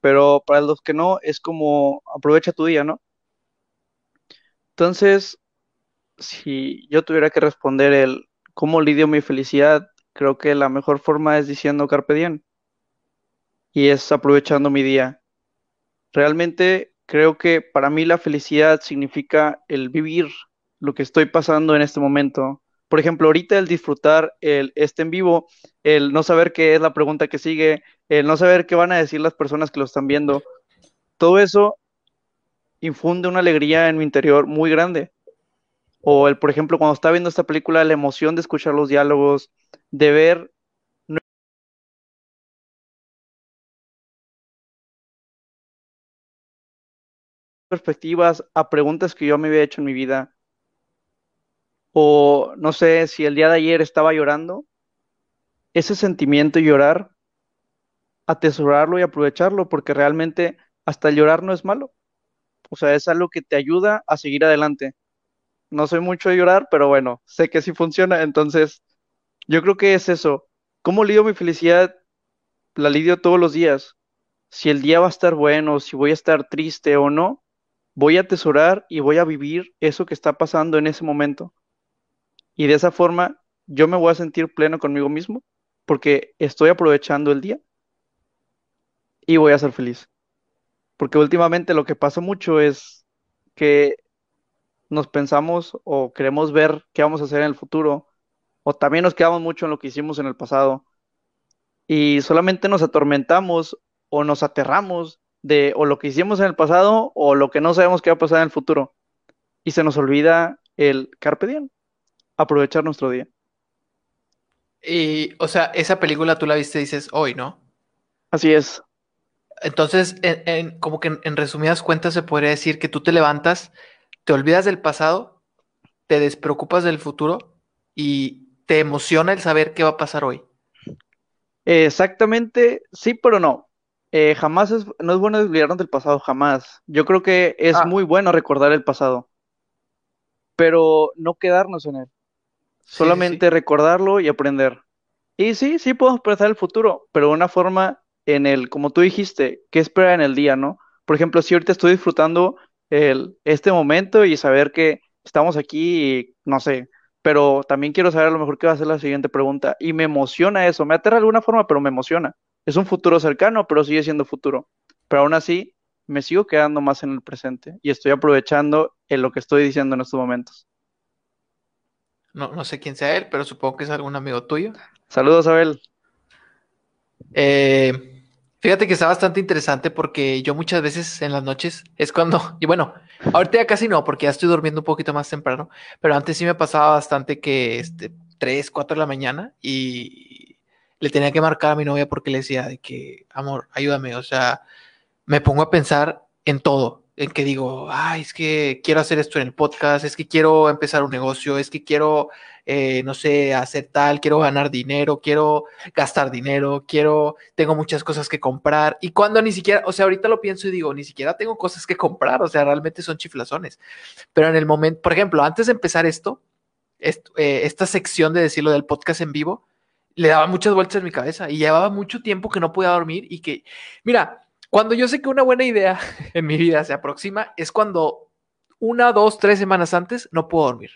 [0.00, 3.00] pero para los que no, es como aprovecha tu día, ¿no?
[4.72, 5.38] Entonces,
[6.18, 11.38] si yo tuviera que responder el cómo lidio mi felicidad, creo que la mejor forma
[11.38, 12.42] es diciendo carpe diem.
[13.72, 15.20] Y es aprovechando mi día.
[16.12, 20.28] Realmente Creo que para mí la felicidad significa el vivir
[20.80, 22.62] lo que estoy pasando en este momento.
[22.88, 25.48] Por ejemplo, ahorita el disfrutar el este en vivo,
[25.82, 28.98] el no saber qué es la pregunta que sigue, el no saber qué van a
[28.98, 30.42] decir las personas que lo están viendo,
[31.18, 31.76] todo eso
[32.80, 35.12] infunde una alegría en mi interior muy grande.
[36.02, 39.50] O el, por ejemplo, cuando estaba viendo esta película, la emoción de escuchar los diálogos,
[39.92, 40.52] de ver
[47.68, 50.35] perspectivas a preguntas que yo me había hecho en mi vida.
[52.00, 54.66] O no sé si el día de ayer estaba llorando,
[55.74, 57.12] ese sentimiento llorar,
[58.26, 61.92] atesorarlo y aprovecharlo, porque realmente hasta el llorar no es malo.
[62.70, 64.94] O sea, es algo que te ayuda a seguir adelante.
[65.70, 68.82] no soy mucho de llorar, pero bueno, sé que sí funciona, entonces
[69.48, 70.48] yo creo que es eso.
[70.82, 71.96] ¿Cómo lidio mi felicidad?
[72.76, 73.96] La lidio todos los días.
[74.50, 77.44] Si el día va a estar bueno, si voy a estar triste o no,
[77.94, 81.54] voy a atesorar y voy a vivir eso que está pasando en ese momento.
[82.56, 85.42] Y de esa forma yo me voy a sentir pleno conmigo mismo
[85.84, 87.60] porque estoy aprovechando el día
[89.26, 90.08] y voy a ser feliz.
[90.96, 93.06] Porque últimamente lo que pasa mucho es
[93.54, 93.96] que
[94.88, 98.08] nos pensamos o queremos ver qué vamos a hacer en el futuro,
[98.62, 100.86] o también nos quedamos mucho en lo que hicimos en el pasado,
[101.88, 107.12] y solamente nos atormentamos o nos aterramos de o lo que hicimos en el pasado
[107.14, 108.94] o lo que no sabemos qué va a pasar en el futuro.
[109.64, 111.68] Y se nos olvida el carpe diem,
[112.36, 113.28] aprovechar nuestro día.
[114.82, 117.60] Y, o sea, esa película tú la viste, dices, hoy, ¿no?
[118.30, 118.82] Así es.
[119.62, 123.72] Entonces, en, como que en, resumidas cuentas se podría decir que tú te levantas,
[124.24, 125.42] te olvidas del pasado,
[126.06, 127.58] te despreocupas del futuro
[127.94, 130.42] y te emociona el saber qué va a pasar hoy.
[131.64, 133.68] Exactamente, sí, pero no.
[134.12, 136.82] Eh, jamás es, no es bueno olvidarnos del pasado, jamás.
[136.86, 137.86] Yo creo que es ah.
[137.86, 139.30] muy bueno recordar el pasado,
[140.54, 142.06] pero no quedarnos en él.
[142.86, 144.80] Solamente recordarlo y aprender.
[145.36, 149.02] Y sí, sí podemos pensar el futuro, pero de una forma en el, como tú
[149.02, 150.78] dijiste, qué espera en el día, ¿no?
[151.04, 152.56] Por ejemplo, si ahorita estoy disfrutando
[152.90, 156.88] el, este momento y saber que estamos aquí, no sé,
[157.22, 159.76] pero también quiero saber a lo mejor qué va a ser la siguiente pregunta.
[159.80, 162.34] Y me emociona eso, me aterra de alguna forma, pero me emociona.
[162.64, 164.68] Es un futuro cercano, pero sigue siendo futuro.
[165.08, 165.74] Pero aún así,
[166.06, 169.94] me sigo quedando más en el presente y estoy aprovechando en lo que estoy diciendo
[169.94, 170.66] en estos momentos.
[172.36, 174.72] No, no sé quién sea él, pero supongo que es algún amigo tuyo.
[175.08, 175.80] Saludos, Abel.
[177.34, 178.16] Eh,
[178.66, 182.66] Fíjate que está bastante interesante porque yo muchas veces en las noches es cuando, y
[182.66, 182.94] bueno,
[183.32, 185.70] ahorita ya casi no, porque ya estoy durmiendo un poquito más temprano,
[186.00, 190.58] pero antes sí me pasaba bastante que este, 3, 4 de la mañana y
[190.98, 194.24] le tenía que marcar a mi novia porque le decía de que, amor, ayúdame, o
[194.24, 194.62] sea,
[195.26, 199.38] me pongo a pensar en todo, en que digo, ay, es que quiero hacer esto
[199.38, 202.28] en el podcast, es que quiero empezar un negocio, es que quiero
[202.68, 208.28] eh, no sé, hacer tal, quiero ganar dinero, quiero gastar dinero, quiero, tengo muchas cosas
[208.28, 208.98] que comprar.
[209.00, 211.86] Y cuando ni siquiera, o sea, ahorita lo pienso y digo, ni siquiera tengo cosas
[211.86, 213.78] que comprar, o sea, realmente son chiflazones.
[214.32, 216.42] Pero en el momento, por ejemplo, antes de empezar esto,
[216.98, 217.14] eh,
[217.64, 219.68] esta sección de decirlo del podcast en vivo,
[220.16, 223.26] le daba muchas vueltas en mi cabeza y llevaba mucho tiempo que no podía dormir
[223.30, 223.64] y que,
[224.02, 224.45] mira,
[224.76, 225.98] cuando yo sé que una buena idea
[226.34, 228.30] en mi vida se aproxima, es cuando
[228.78, 230.90] una, dos, tres semanas antes no puedo dormir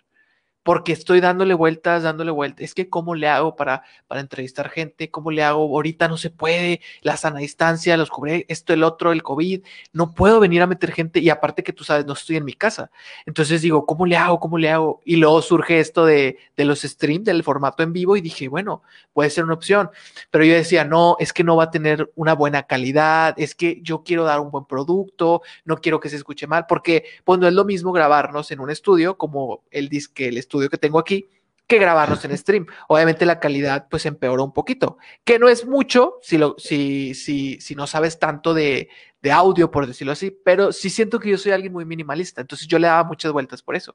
[0.63, 2.65] porque estoy dándole vueltas, dándole vueltas.
[2.65, 6.31] Es que cómo le hago para, para entrevistar gente, cómo le hago, ahorita no se
[6.31, 10.67] puede, la sana distancia, los cubre, esto, el otro, el COVID, no puedo venir a
[10.67, 12.91] meter gente y aparte que tú sabes, no estoy en mi casa.
[13.25, 14.39] Entonces digo, ¿cómo le hago?
[14.39, 15.01] ¿Cómo le hago?
[15.05, 18.83] Y luego surge esto de, de los streams, del formato en vivo y dije, bueno,
[19.15, 19.91] puede ser una opción.
[20.31, 23.81] Pero yo decía, no, es que no va a tener una buena calidad, es que
[23.83, 27.49] yo quiero dar un buen producto, no quiero que se escuche mal, porque pues no
[27.49, 31.29] es lo mismo grabarnos en un estudio como el disque, el estudio que tengo aquí
[31.71, 32.67] que grabarnos en stream.
[32.89, 37.61] Obviamente la calidad pues empeoró un poquito, que no es mucho si, lo, si, si,
[37.61, 38.89] si no sabes tanto de,
[39.23, 42.67] de, audio, por decirlo así, pero sí siento que yo soy alguien muy minimalista, entonces
[42.67, 43.95] yo le daba muchas vueltas por eso.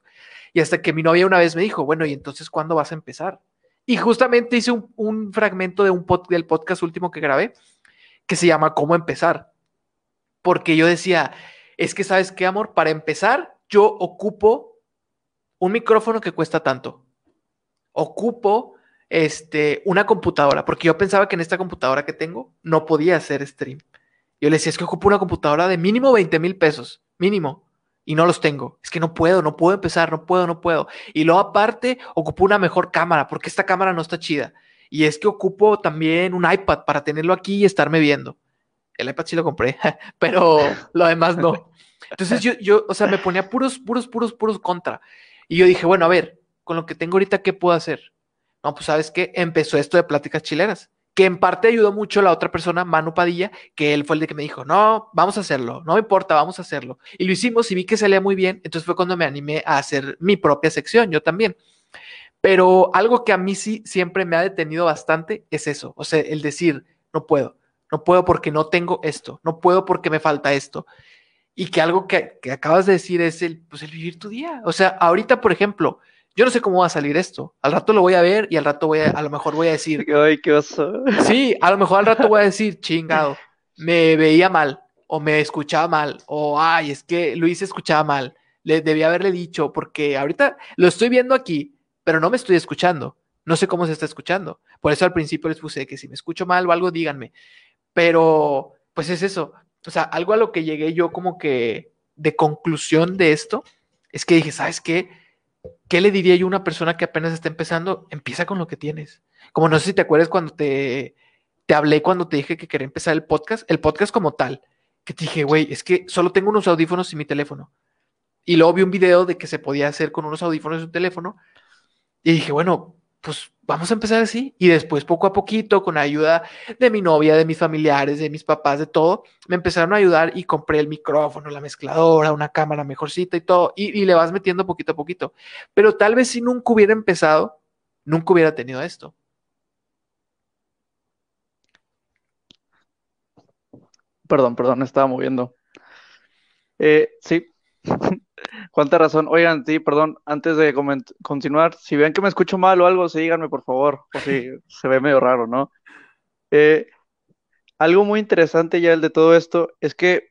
[0.54, 2.94] Y hasta que mi novia una vez me dijo, bueno, ¿y entonces cuándo vas a
[2.94, 3.40] empezar?
[3.84, 7.52] Y justamente hice un, un fragmento de un pod, del podcast último que grabé,
[8.26, 9.52] que se llama ¿Cómo empezar?
[10.40, 11.32] Porque yo decía,
[11.76, 14.75] es que sabes qué, amor, para empezar, yo ocupo
[15.58, 17.04] un micrófono que cuesta tanto.
[17.92, 18.74] Ocupo
[19.08, 23.46] este, una computadora, porque yo pensaba que en esta computadora que tengo no podía hacer
[23.46, 23.78] stream.
[24.40, 27.66] Yo le decía, es que ocupo una computadora de mínimo 20 mil pesos, mínimo,
[28.04, 28.78] y no los tengo.
[28.82, 30.88] Es que no puedo, no puedo empezar, no puedo, no puedo.
[31.14, 34.52] Y luego aparte, ocupo una mejor cámara, porque esta cámara no está chida.
[34.90, 38.36] Y es que ocupo también un iPad para tenerlo aquí y estarme viendo.
[38.96, 39.76] El iPad sí lo compré,
[40.18, 40.60] pero
[40.92, 41.70] lo demás no.
[42.10, 45.00] Entonces yo, yo, o sea, me ponía puros, puros, puros, puros contra.
[45.48, 48.12] Y yo dije, bueno, a ver, con lo que tengo ahorita, ¿qué puedo hacer?
[48.64, 52.32] No, pues sabes qué, empezó esto de pláticas chileras, que en parte ayudó mucho la
[52.32, 55.40] otra persona, Manu Padilla, que él fue el de que me dijo, no, vamos a
[55.40, 56.98] hacerlo, no me importa, vamos a hacerlo.
[57.16, 59.78] Y lo hicimos y vi que salía muy bien, entonces fue cuando me animé a
[59.78, 61.56] hacer mi propia sección, yo también.
[62.40, 66.20] Pero algo que a mí sí siempre me ha detenido bastante es eso, o sea,
[66.20, 67.56] el decir, no puedo,
[67.92, 70.86] no puedo porque no tengo esto, no puedo porque me falta esto
[71.58, 74.60] y que algo que, acabas de decir es el, pues el vivir tu día.
[74.66, 76.00] O sea, ahorita, por ejemplo,
[76.36, 77.56] yo no sé cómo va a salir esto.
[77.62, 79.68] Al rato lo voy a ver y al rato voy a, a lo mejor voy
[79.68, 80.06] a decir.
[80.14, 81.02] Ay, qué oso.
[81.22, 83.38] Sí, a lo mejor al rato voy a decir, chingado,
[83.78, 88.82] me veía mal, o me escuchaba mal, o ay, es que Luis escuchaba mal, le
[88.82, 93.16] debía haberle dicho, porque ahorita lo estoy viendo aquí, pero no me estoy escuchando.
[93.46, 94.60] No sé cómo se está escuchando.
[94.80, 97.32] Por eso al principio les puse que si me escucho mal o algo, díganme.
[97.92, 99.52] Pero, pues es eso.
[99.86, 103.64] O sea, algo a lo que llegué yo como que de conclusión de esto
[104.10, 105.10] es que dije, ¿sabes qué?
[105.88, 108.06] ¿Qué le diría yo a una persona que apenas está empezando?
[108.10, 109.22] Empieza con lo que tienes.
[109.52, 111.14] Como no sé si te acuerdas cuando te,
[111.66, 114.62] te hablé, cuando te dije que quería empezar el podcast, el podcast como tal,
[115.04, 117.72] que te dije, güey, es que solo tengo unos audífonos y mi teléfono.
[118.44, 120.92] Y luego vi un video de que se podía hacer con unos audífonos y un
[120.92, 121.36] teléfono.
[122.22, 122.95] Y dije, bueno,
[123.26, 124.54] pues vamos a empezar así.
[124.56, 126.44] Y después, poco a poquito, con ayuda
[126.78, 130.32] de mi novia, de mis familiares, de mis papás, de todo, me empezaron a ayudar
[130.36, 133.72] y compré el micrófono, la mezcladora, una cámara mejorcita y todo.
[133.76, 135.34] Y, le vas metiendo poquito a poquito.
[135.74, 137.60] Pero tal vez si nunca hubiera empezado,
[138.04, 139.14] nunca hubiera tenido esto.
[144.28, 145.56] Perdón, perdón, me estaba moviendo.
[146.78, 147.54] Eh, sí,
[148.76, 149.26] cuánta razón.
[149.30, 150.74] Oigan, sí, perdón, antes de
[151.22, 154.50] continuar, si ven que me escucho mal o algo, sí, díganme por favor, o si
[154.68, 155.72] se ve medio raro, ¿no?
[156.50, 156.86] Eh,
[157.78, 160.28] algo muy interesante ya el de todo esto es que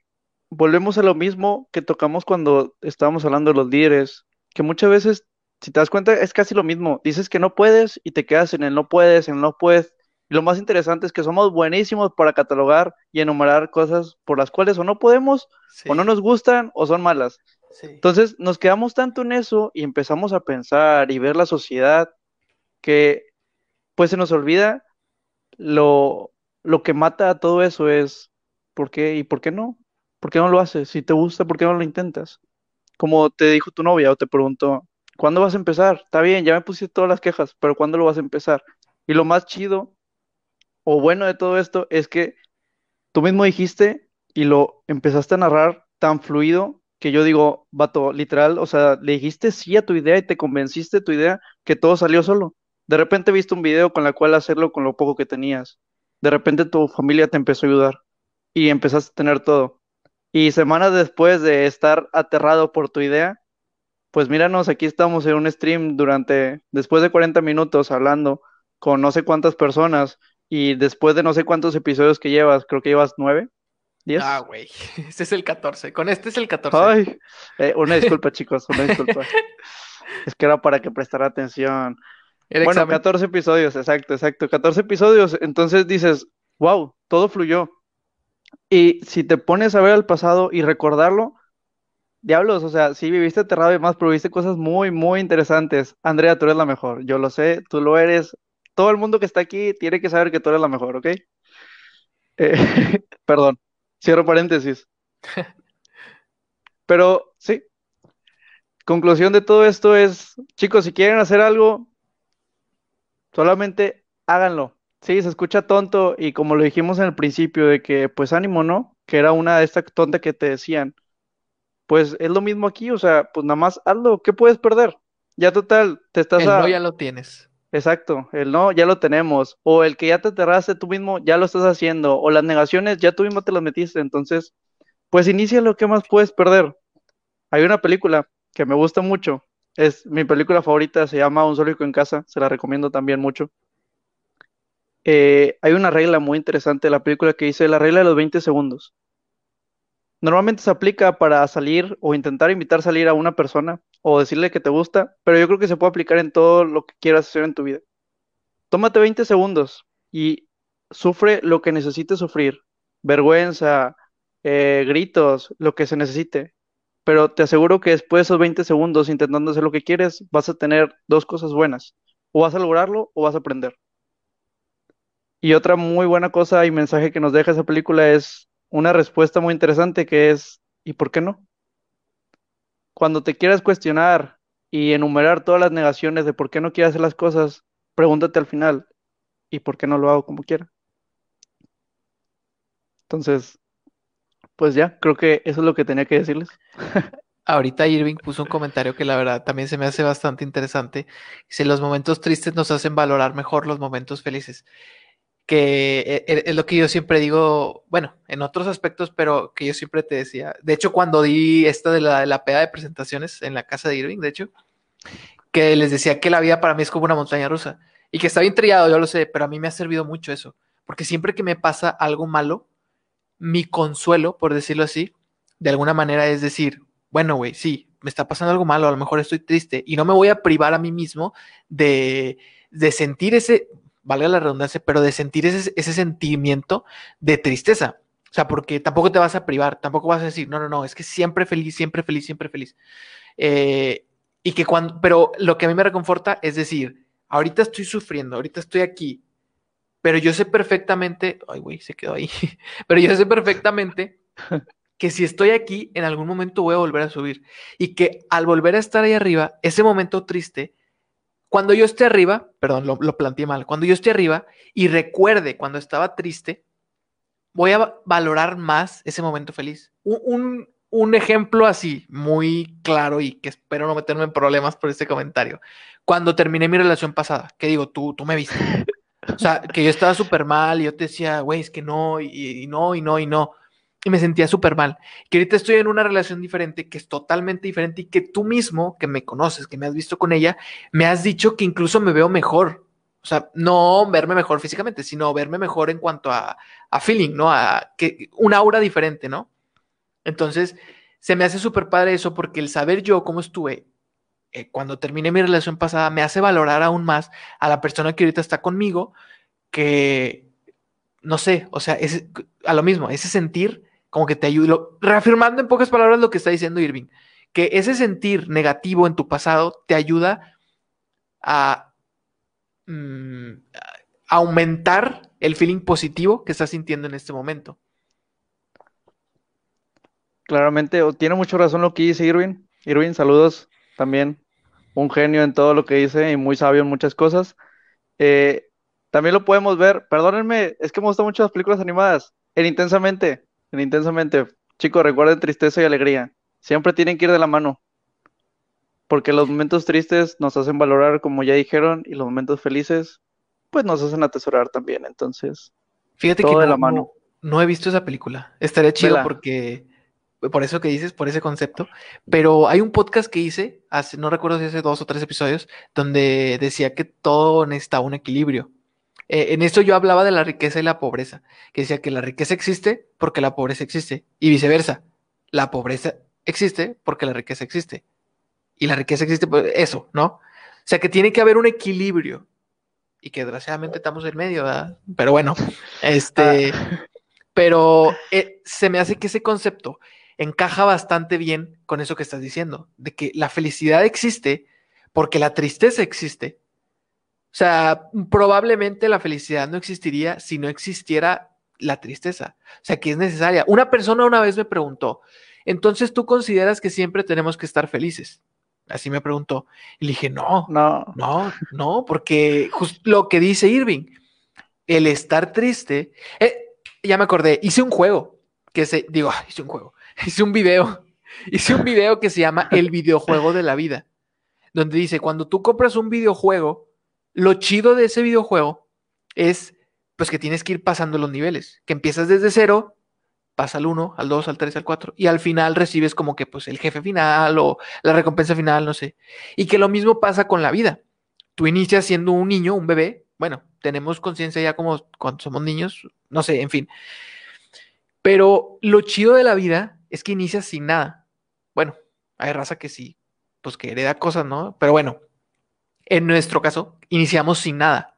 [0.52, 5.26] volvemos a lo mismo que tocamos cuando estábamos hablando de los líderes, que muchas veces,
[5.60, 7.02] si te das cuenta, es casi lo mismo.
[7.04, 9.92] Dices que no puedes y te quedas en el no puedes, en el no puedes,
[10.30, 14.52] y lo más interesante es que somos buenísimos para catalogar y enumerar cosas por las
[14.52, 15.48] cuales o no podemos,
[15.88, 17.40] o no nos gustan, o son malas.
[17.82, 22.10] Entonces nos quedamos tanto en eso y empezamos a pensar y ver la sociedad
[22.82, 23.26] que
[23.96, 24.84] pues se nos olvida
[25.58, 28.32] lo, lo que mata a todo eso es
[28.74, 29.78] ¿por qué y por qué no?
[30.20, 30.90] ¿Por qué no lo haces?
[30.90, 32.40] Si te gusta, ¿por qué no lo intentas?
[32.98, 34.88] Como te dijo tu novia o te preguntó,
[35.18, 36.02] ¿cuándo vas a empezar?
[36.06, 38.64] Está bien, ya me pusiste todas las quejas, pero ¿cuándo lo vas a empezar?
[39.08, 39.94] Y lo más chido
[40.84, 42.36] o bueno de todo esto es que
[43.12, 48.58] tú mismo dijiste y lo empezaste a narrar tan fluido que yo digo, vato, literal,
[48.58, 51.76] o sea, le dijiste sí a tu idea y te convenciste de tu idea que
[51.76, 52.56] todo salió solo.
[52.88, 55.78] De repente viste un video con la cual hacerlo con lo poco que tenías.
[56.22, 58.00] De repente tu familia te empezó a ayudar
[58.56, 59.82] y empezaste a tener todo.
[60.32, 63.40] Y semanas después de estar aterrado por tu idea,
[64.10, 68.42] pues míranos, aquí estamos en un stream durante, después de 40 minutos hablando
[68.80, 70.18] con no sé cuántas personas
[70.50, 73.50] y después de no sé cuántos episodios que llevas, creo que llevas nueve,
[74.22, 74.70] Ah, güey,
[75.10, 75.94] este es el 14.
[75.94, 76.78] Con este es el 14.
[76.78, 77.18] Ay,
[77.58, 79.22] eh, una disculpa, chicos, una disculpa.
[80.26, 81.98] es que era para que prestara atención.
[82.50, 84.50] bueno, 14 episodios, exacto, exacto.
[84.50, 85.38] 14 episodios.
[85.42, 86.28] Entonces dices,
[86.60, 87.70] wow, todo fluyó.
[88.70, 91.36] Y si te pones a ver al pasado y recordarlo,
[92.22, 95.96] diablos, o sea, sí viviste aterrado y más, pero viste cosas muy, muy interesantes.
[96.04, 97.06] Andrea, tú eres la mejor.
[97.06, 98.36] Yo lo sé, tú lo eres
[98.76, 101.08] todo el mundo que está aquí tiene que saber que tú eres la mejor, ¿ok?
[102.38, 102.52] Eh,
[103.26, 103.58] perdón,
[104.06, 104.88] cierro paréntesis.
[106.86, 107.64] Pero sí,
[108.86, 111.88] conclusión de todo esto es, chicos, si quieren hacer algo,
[113.34, 114.78] solamente háganlo.
[115.02, 118.64] Sí, se escucha tonto y como lo dijimos en el principio de que pues ánimo,
[118.64, 118.96] ¿no?
[119.06, 120.96] Que era una de estas tontas que te decían.
[121.88, 124.98] Pues es lo mismo aquí, o sea, pues nada más hazlo, ¿qué puedes perder?
[125.36, 127.50] Ya total, te estás el no ya lo tienes.
[127.76, 131.36] Exacto, el no ya lo tenemos, o el que ya te aterraste tú mismo ya
[131.38, 134.54] lo estás haciendo, o las negaciones ya tú mismo te las metiste, entonces,
[135.10, 136.78] pues inicia lo que más puedes perder.
[137.52, 139.46] Hay una película que me gusta mucho,
[139.78, 143.52] es mi película favorita, se llama Un solo en casa, se la recomiendo también mucho.
[145.06, 148.16] Eh, hay una regla muy interesante de la película que dice la regla de los
[148.16, 148.94] 20 segundos.
[150.22, 154.52] Normalmente se aplica para salir o intentar invitar a salir a una persona o decirle
[154.52, 157.28] que te gusta, pero yo creo que se puede aplicar en todo lo que quieras
[157.28, 157.80] hacer en tu vida.
[158.70, 160.48] Tómate 20 segundos y
[160.92, 162.60] sufre lo que necesites sufrir,
[163.02, 163.96] vergüenza,
[164.44, 166.54] eh, gritos, lo que se necesite.
[167.04, 170.50] Pero te aseguro que después de esos 20 segundos intentando hacer lo que quieres, vas
[170.50, 171.96] a tener dos cosas buenas.
[172.32, 173.76] O vas a lograrlo o vas a aprender.
[175.42, 179.40] Y otra muy buena cosa y mensaje que nos deja esa película es una respuesta
[179.42, 181.44] muy interesante que es, ¿y por qué no?
[182.96, 184.40] Cuando te quieras cuestionar
[184.72, 188.48] y enumerar todas las negaciones de por qué no quieres hacer las cosas, pregúntate al
[188.48, 188.88] final,
[189.52, 190.72] ¿y por qué no lo hago como quiera?
[193.04, 193.60] Entonces,
[194.56, 196.50] pues ya, creo que eso es lo que tenía que decirles.
[197.46, 201.06] Ahorita Irving puso un comentario que la verdad también se me hace bastante interesante.
[201.48, 204.66] Dice, los momentos tristes nos hacen valorar mejor los momentos felices
[205.46, 209.66] que e, e, es lo que yo siempre digo, bueno, en otros aspectos, pero que
[209.66, 210.56] yo siempre te decía.
[210.64, 213.90] De hecho, cuando di esta de la, de la peda de presentaciones en la casa
[213.90, 214.50] de Irving, de hecho,
[215.52, 217.80] que les decía que la vida para mí es como una montaña rusa
[218.12, 220.32] y que está bien trillado, yo lo sé, pero a mí me ha servido mucho
[220.32, 222.68] eso, porque siempre que me pasa algo malo,
[223.38, 225.14] mi consuelo, por decirlo así,
[225.60, 228.98] de alguna manera es decir, bueno, güey, sí, me está pasando algo malo, a lo
[228.98, 231.34] mejor estoy triste y no me voy a privar a mí mismo
[231.70, 232.38] de,
[232.70, 233.68] de sentir ese,
[234.06, 236.86] valga la redundancia, pero de sentir ese, ese sentimiento
[237.20, 237.98] de tristeza.
[238.32, 240.86] O sea, porque tampoco te vas a privar, tampoco vas a decir, no, no, no,
[240.86, 242.78] es que siempre feliz, siempre feliz, siempre feliz.
[243.36, 244.06] Eh,
[244.44, 248.36] y que cuando, pero lo que a mí me reconforta es decir, ahorita estoy sufriendo,
[248.36, 249.24] ahorita estoy aquí,
[250.02, 252.30] pero yo sé perfectamente, ay, güey, se quedó ahí,
[252.88, 254.20] pero yo sé perfectamente
[255.00, 257.42] que si estoy aquí, en algún momento voy a volver a subir.
[257.80, 260.75] Y que al volver a estar ahí arriba, ese momento triste,
[261.56, 265.56] cuando yo esté arriba, perdón, lo, lo planteé mal, cuando yo esté arriba y recuerde
[265.56, 266.66] cuando estaba triste,
[267.54, 269.94] voy a valorar más ese momento feliz.
[270.04, 275.08] Un, un, ejemplo así, muy claro y que espero no meterme en problemas por este
[275.08, 275.62] comentario.
[276.04, 278.58] Cuando terminé mi relación pasada, que digo, tú, tú me viste.
[279.34, 282.20] O sea, que yo estaba súper mal y yo te decía, güey, es que no,
[282.20, 283.52] y no, y no, y no
[284.06, 285.00] y me sentía súper mal.
[285.30, 288.98] Que ahorita estoy en una relación diferente, que es totalmente diferente y que tú mismo,
[289.00, 290.58] que me conoces, que me has visto con ella,
[290.92, 292.86] me has dicho que incluso me veo mejor.
[293.24, 296.56] O sea, no verme mejor físicamente, sino verme mejor en cuanto a,
[297.02, 297.52] feeling, ¿no?
[297.52, 299.50] A que un aura diferente, ¿no?
[300.24, 300.76] Entonces,
[301.20, 303.88] se me hace súper padre eso porque el saber yo cómo estuve
[304.52, 308.24] eh, cuando terminé mi relación pasada me hace valorar aún más a la persona que
[308.24, 309.14] ahorita está conmigo,
[309.72, 310.48] que,
[311.24, 312.26] no sé, o sea, es
[312.66, 313.85] a lo mismo, ese sentir
[314.16, 317.08] como que te ayuda, reafirmando en pocas palabras lo que está diciendo Irving,
[317.52, 320.56] que ese sentir negativo en tu pasado te ayuda
[321.42, 321.94] a,
[322.86, 323.56] mm,
[324.30, 327.78] aumentar el feeling positivo que estás sintiendo en este momento.
[330.44, 332.66] Claramente, tiene mucha razón lo que dice Irving.
[332.86, 334.42] Irving, saludos también.
[334.94, 337.58] Un genio en todo lo que dice y muy sabio en muchas cosas.
[338.18, 338.70] Eh,
[339.10, 342.34] también lo podemos ver, perdónenme, es que me gustan mucho las películas animadas.
[342.56, 343.45] En Intensamente,
[343.84, 344.48] intensamente.
[344.78, 346.34] Chicos, recuerden tristeza y alegría.
[346.60, 347.82] Siempre tienen que ir de la mano.
[349.08, 353.22] Porque los momentos tristes nos hacen valorar, como ya dijeron, y los momentos felices,
[353.70, 355.06] pues nos hacen atesorar también.
[355.06, 355.74] Entonces,
[356.16, 357.12] fíjate que no, de la mano.
[357.42, 358.56] No, he visto esa película.
[358.60, 359.86] Estaría chido porque,
[360.52, 361.88] por eso que dices, por ese concepto.
[362.30, 365.68] Pero hay un podcast que hice, hace, no recuerdo si hace dos o tres episodios,
[365.94, 368.72] donde decía que todo necesita un equilibrio.
[369.28, 371.42] Eh, en esto yo hablaba de la riqueza y la pobreza,
[371.74, 375.04] que decía que la riqueza existe porque la pobreza existe, y viceversa.
[375.50, 376.16] La pobreza
[376.46, 378.04] existe porque la riqueza existe.
[378.78, 380.26] Y la riqueza existe por eso, ¿no?
[380.26, 382.48] O sea que tiene que haber un equilibrio.
[383.22, 385.00] Y que desgraciadamente estamos en medio, ¿verdad?
[385.16, 385.56] Pero bueno,
[386.04, 386.72] este.
[386.74, 387.06] Ah.
[387.54, 390.00] Pero eh, se me hace que ese concepto
[390.38, 394.68] encaja bastante bien con eso que estás diciendo, de que la felicidad existe
[395.14, 396.60] porque la tristeza existe
[397.56, 402.58] o sea, probablemente la felicidad no existiría si no existiera la tristeza.
[402.60, 403.64] O sea, que es necesaria.
[403.66, 405.22] Una persona una vez me preguntó,
[405.64, 408.42] entonces tú consideras que siempre tenemos que estar felices.
[408.90, 409.68] Así me preguntó.
[410.02, 414.08] Y le dije, no, no, no, no, porque justo lo que dice Irving,
[414.86, 416.58] el estar triste, eh,
[417.04, 418.38] ya me acordé, hice un juego,
[418.74, 419.94] que se, digo, hice un juego,
[420.26, 421.06] hice un video,
[421.46, 424.08] hice un video que se llama El videojuego de la vida,
[424.74, 426.90] donde dice, cuando tú compras un videojuego,
[427.36, 428.88] lo chido de ese videojuego
[429.36, 429.76] es
[430.16, 432.96] pues que tienes que ir pasando los niveles, que empiezas desde cero,
[433.54, 436.46] pasa al 1, al 2, al 3, al 4, y al final recibes como que
[436.46, 439.18] pues el jefe final o la recompensa final, no sé.
[439.58, 441.02] Y que lo mismo pasa con la vida.
[441.56, 446.08] Tú inicias siendo un niño, un bebé, bueno, tenemos conciencia ya como cuando somos niños,
[446.30, 446.88] no sé, en fin.
[448.22, 451.28] Pero lo chido de la vida es que inicias sin nada.
[451.74, 451.96] Bueno,
[452.38, 453.18] hay raza que sí,
[453.60, 454.78] pues que hereda cosas, ¿no?
[454.80, 455.20] Pero bueno,
[456.06, 458.16] en nuestro caso, iniciamos sin nada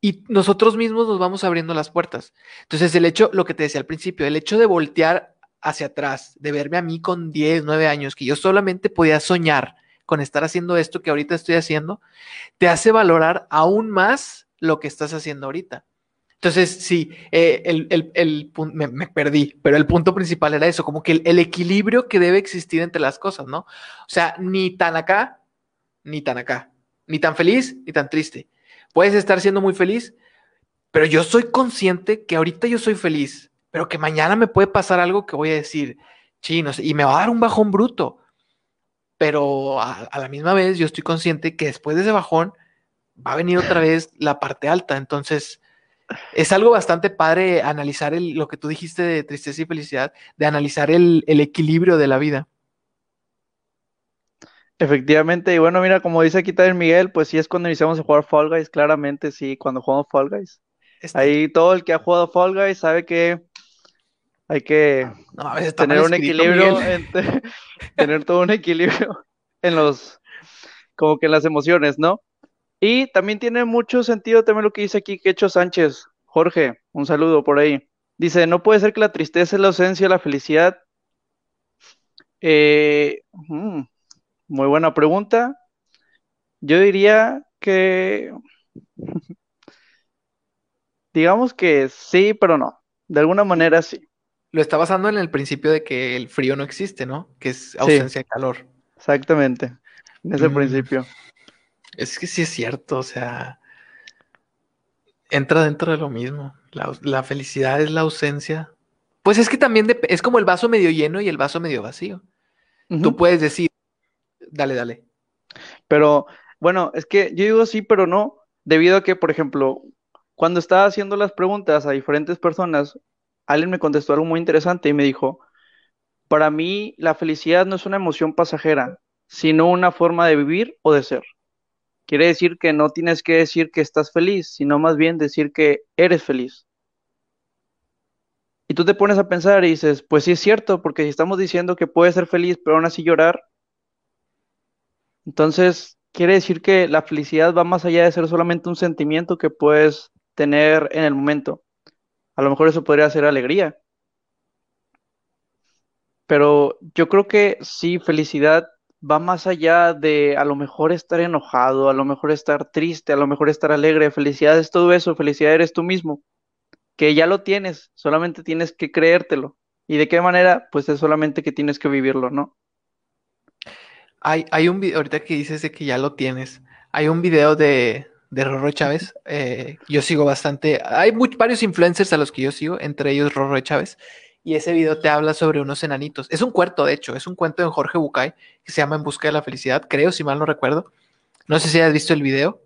[0.00, 2.32] y nosotros mismos nos vamos abriendo las puertas.
[2.62, 6.34] Entonces, el hecho, lo que te decía al principio, el hecho de voltear hacia atrás,
[6.38, 9.74] de verme a mí con 10, 9 años, que yo solamente podía soñar
[10.06, 12.00] con estar haciendo esto que ahorita estoy haciendo,
[12.58, 15.84] te hace valorar aún más lo que estás haciendo ahorita.
[16.34, 21.02] Entonces, sí, eh, el, el, el me, perdí, pero el punto principal era eso, como
[21.02, 23.58] que el, el, equilibrio que debe existir entre las cosas, ¿no?
[23.58, 25.42] O sea, ni tan acá,
[26.04, 26.70] ni tan acá
[27.08, 28.48] ni tan feliz ni tan triste.
[28.92, 30.14] Puedes estar siendo muy feliz,
[30.90, 35.00] pero yo soy consciente que ahorita yo soy feliz, pero que mañana me puede pasar
[35.00, 35.98] algo que voy a decir,
[36.40, 38.18] chinos, y me va a dar un bajón bruto.
[39.18, 42.52] Pero a, la misma vez yo estoy consciente que después de ese bajón
[43.26, 44.96] va a venir otra vez la parte alta.
[44.96, 45.60] Entonces,
[46.32, 50.46] es algo bastante padre analizar el, lo que tú dijiste de tristeza y felicidad, de
[50.46, 52.48] analizar el equilibrio de la vida.
[54.80, 58.02] Efectivamente, y bueno, mira, como dice aquí también Miguel, pues sí es cuando iniciamos a
[58.04, 60.60] jugar Fall Guys, claramente sí, cuando jugamos Fall Guys.
[61.00, 61.18] Este...
[61.18, 63.42] Ahí todo el que ha jugado Fall Guys sabe que
[64.46, 67.42] hay que no, tener un equilibrio, entre,
[67.96, 69.26] tener todo un equilibrio
[69.62, 70.20] en los,
[70.94, 72.22] como que en las emociones, ¿no?
[72.80, 76.06] Y también tiene mucho sentido también lo que dice aquí Quecho Sánchez.
[76.24, 77.88] Jorge, un saludo por ahí.
[78.16, 80.78] Dice, no puede ser que la tristeza es la ausencia de la felicidad.
[82.40, 83.82] Eh, mm,
[84.48, 85.56] muy buena pregunta.
[86.60, 88.32] Yo diría que,
[91.12, 92.80] digamos que sí, pero no.
[93.08, 94.08] De alguna manera sí.
[94.50, 97.34] Lo está basando en el principio de que el frío no existe, ¿no?
[97.38, 98.66] Que es ausencia de calor.
[98.96, 99.76] Exactamente,
[100.24, 100.54] en ese Mm.
[100.54, 101.06] principio.
[101.98, 103.60] Es que sí es cierto, o sea,
[105.30, 106.54] entra dentro de lo mismo.
[106.72, 108.70] La, la felicidad es la ausencia.
[109.22, 112.22] Pues es que también es como el vaso medio lleno y el vaso medio vacío.
[113.02, 113.68] Tú puedes decir,
[114.50, 115.04] dale, dale.
[115.88, 116.26] Pero
[116.60, 119.82] bueno, es que yo digo sí, pero no, debido a que, por ejemplo,
[120.34, 122.98] cuando estaba haciendo las preguntas a diferentes personas,
[123.46, 125.40] alguien me contestó algo muy interesante y me dijo,
[126.28, 130.92] para mí la felicidad no es una emoción pasajera, sino una forma de vivir o
[130.92, 131.22] de ser.
[132.06, 135.82] Quiere decir que no tienes que decir que estás feliz, sino más bien decir que
[135.96, 136.66] eres feliz.
[138.68, 141.38] Y tú te pones a pensar y dices, pues sí es cierto, porque si estamos
[141.38, 143.42] diciendo que puedes ser feliz, pero aún así llorar,
[145.28, 149.50] entonces quiere decir que la felicidad va más allá de ser solamente un sentimiento que
[149.50, 151.62] puedes tener en el momento.
[152.36, 153.78] A lo mejor eso podría ser alegría,
[156.26, 158.68] pero yo creo que sí, felicidad
[159.02, 163.16] va más allá de a lo mejor estar enojado, a lo mejor estar triste, a
[163.16, 164.10] lo mejor estar alegre.
[164.10, 166.22] Felicidad es todo eso, felicidad eres tú mismo,
[166.96, 169.58] que ya lo tienes, solamente tienes que creértelo.
[169.88, 170.68] ¿Y de qué manera?
[170.72, 172.56] Pues es solamente que tienes que vivirlo, ¿no?
[174.20, 176.60] Hay, hay un video, ahorita que dices de que ya lo tienes,
[176.92, 179.14] hay un video de, de Rorro Chávez.
[179.24, 183.60] eh, yo sigo bastante, hay varios influencers a los que yo sigo, entre ellos Rorro
[183.60, 183.98] Chávez.
[184.44, 186.26] Y ese video te habla sobre unos enanitos.
[186.30, 188.32] Es un cuento, de hecho, es un cuento de Jorge Bucay
[188.64, 190.90] que se llama En busca de la felicidad, creo, si mal no recuerdo.
[191.48, 192.62] No sé si has visto el video.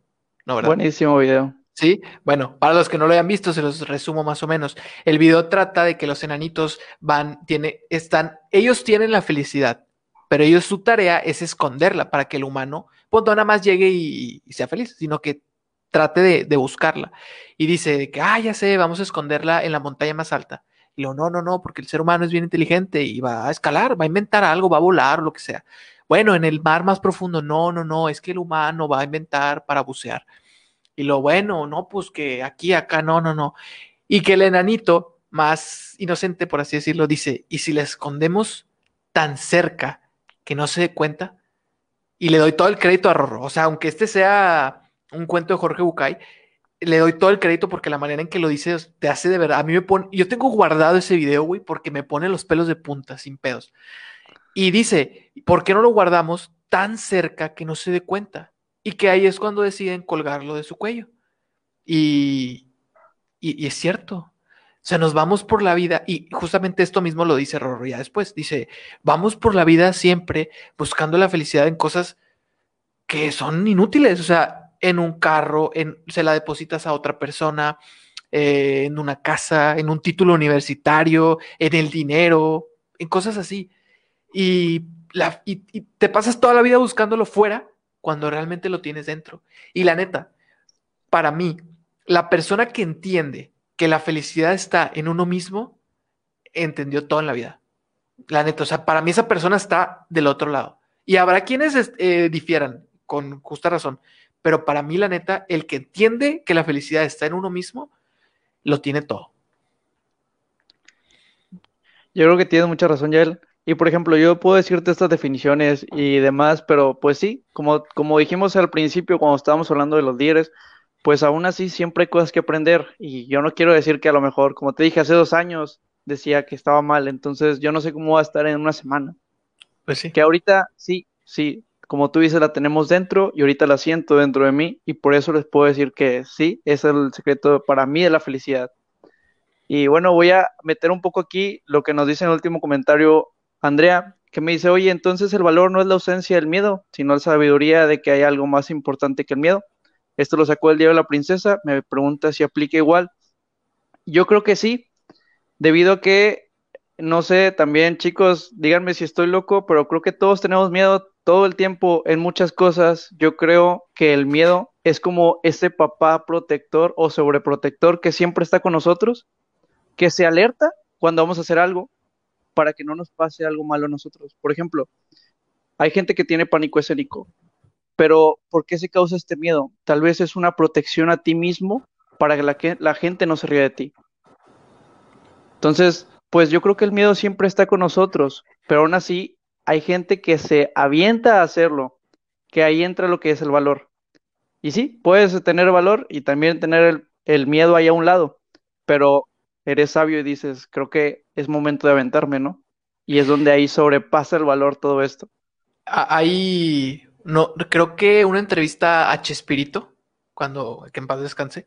[0.47, 0.69] No, ¿verdad?
[0.69, 1.55] Buenísimo video.
[1.75, 4.77] Sí, bueno, para los que no lo hayan visto, se los resumo más o menos.
[5.05, 9.87] El video trata de que los enanitos van, tiene, están, ellos tienen la felicidad,
[10.33, 13.91] pero ellos su tarea es esconderla para que el humano, pues no nada más llegue
[13.91, 15.43] y, sea feliz, sino que
[15.91, 17.13] trate de, de buscarla.
[17.59, 20.65] Y dice que, ah, ya sé, vamos a esconderla en la montaña más alta.
[20.97, 23.51] Y lo, no, no, no, porque el ser humano es bien inteligente y va a
[23.51, 25.67] escalar, va a inventar algo, va a volar lo que sea.
[26.09, 29.05] Bueno, en el mar más profundo, no, no, no, es que el humano va a
[29.05, 30.25] inventar para bucear.
[30.97, 33.53] Y lo bueno, no, pues que aquí, acá, no, no, no.
[34.09, 38.67] Y que el enanito, más inocente, por así decirlo, dice, ¿y si la escondemos
[39.13, 40.02] tan cerca
[40.45, 41.37] que no se dé cuenta?
[42.19, 43.43] Y le doy todo el crédito a Rorro.
[43.43, 46.19] O sea, aunque este sea un cuento de Jorge Bucay,
[46.81, 49.39] le doy todo el crédito porque la manera en que lo dice te hace de
[49.39, 49.61] verdad.
[49.61, 52.67] A mí me pone, yo tengo guardado ese video, güey, porque me pone los pelos
[52.67, 53.73] de punta, sin pedos.
[54.55, 58.53] Y dice, ¿por qué no lo guardamos tan cerca que no se dé cuenta?
[58.83, 61.09] Y que ahí es cuando deciden colgarlo de su cuello.
[61.85, 62.73] Y,
[63.41, 64.32] y, y es cierto.
[64.83, 67.99] O sea, nos vamos por la vida, y justamente esto mismo lo dice Rorro ya
[67.99, 68.35] después.
[68.35, 68.69] Dice,
[69.05, 72.17] vamos por la vida siempre buscando la felicidad en cosas
[73.07, 74.19] que son inútiles.
[74.19, 77.79] O sea, en un carro, en, se la depositas a otra persona,
[78.33, 82.67] eh, en una casa, en un título universitario, en el dinero,
[82.99, 83.71] en cosas así.
[84.33, 84.87] Y,
[85.99, 87.69] te pasas toda la vida buscándolo fuera
[88.01, 89.43] cuando realmente lo tienes dentro.
[89.75, 90.33] Y la neta,
[91.11, 91.59] para mí,
[92.07, 95.79] la persona que entiende que la felicidad está en uno mismo,
[96.53, 97.61] entendió todo en la vida.
[98.29, 100.79] La neta, o sea, para mí esa persona está del otro lado.
[101.05, 103.99] Y habrá quienes eh, difieran, con justa razón,
[104.43, 107.91] pero para mí, la neta, el que entiende que la felicidad está en uno mismo,
[108.65, 109.31] lo tiene todo.
[112.15, 113.41] Yo creo que tienes mucha razón, Yael.
[113.65, 118.19] Y por ejemplo, yo puedo decirte estas definiciones y demás, pero pues sí, como, como
[118.19, 120.51] dijimos al principio cuando estábamos hablando de los líderes,
[121.03, 122.87] pues aún así siempre hay cosas que aprender.
[122.99, 125.81] Y yo no quiero decir que a lo mejor, como te dije, hace dos años
[126.05, 129.15] decía que estaba mal, entonces yo no sé cómo va a estar en una semana.
[129.85, 130.13] Pues sí.
[130.13, 134.45] Que ahorita sí, sí, como tú dices, la tenemos dentro y ahorita la siento dentro
[134.45, 137.85] de mí y por eso les puedo decir que sí, ese es el secreto para
[137.85, 138.71] mí de la felicidad.
[139.69, 142.61] Y bueno, voy a meter un poco aquí lo que nos dice en el último
[142.61, 143.29] comentario
[143.61, 147.15] Andrea, que me dice, oye, entonces el valor no es la ausencia del miedo, sino
[147.15, 149.63] la sabiduría de que hay algo más importante que el miedo.
[150.17, 153.11] Esto lo sacó el diario la princesa, me pregunta si aplica igual.
[154.07, 154.87] Yo creo que sí,
[155.59, 156.51] debido a que,
[156.99, 161.47] no sé, también chicos, díganme si estoy loco, pero creo que todos tenemos miedo todo
[161.47, 163.09] el tiempo en muchas cosas.
[163.19, 168.61] Yo creo que el miedo es como ese papá protector o sobreprotector que siempre está
[168.61, 169.27] con nosotros,
[169.97, 171.91] que se alerta cuando vamos a hacer algo
[172.55, 174.35] para que no nos pase algo malo a nosotros.
[174.41, 174.89] Por ejemplo,
[175.79, 177.29] hay gente que tiene pánico escénico,
[177.97, 179.71] pero ¿por qué se causa este miedo?
[179.85, 181.85] Tal vez es una protección a ti mismo
[182.19, 183.93] para que la, que la gente no se ría de ti.
[185.55, 189.81] Entonces, pues yo creo que el miedo siempre está con nosotros, pero aún así hay
[189.81, 192.01] gente que se avienta a hacerlo,
[192.49, 193.91] que ahí entra lo que es el valor.
[194.61, 198.41] Y sí, puedes tener valor y también tener el, el miedo ahí a un lado,
[198.87, 199.29] pero
[199.65, 202.63] eres sabio y dices, creo que es momento de aventarme, ¿no?
[203.07, 205.29] Y es donde ahí sobrepasa el valor todo esto.
[205.85, 209.95] Hay, no, creo que una entrevista a Chespirito,
[210.35, 211.67] cuando, que en paz descanse,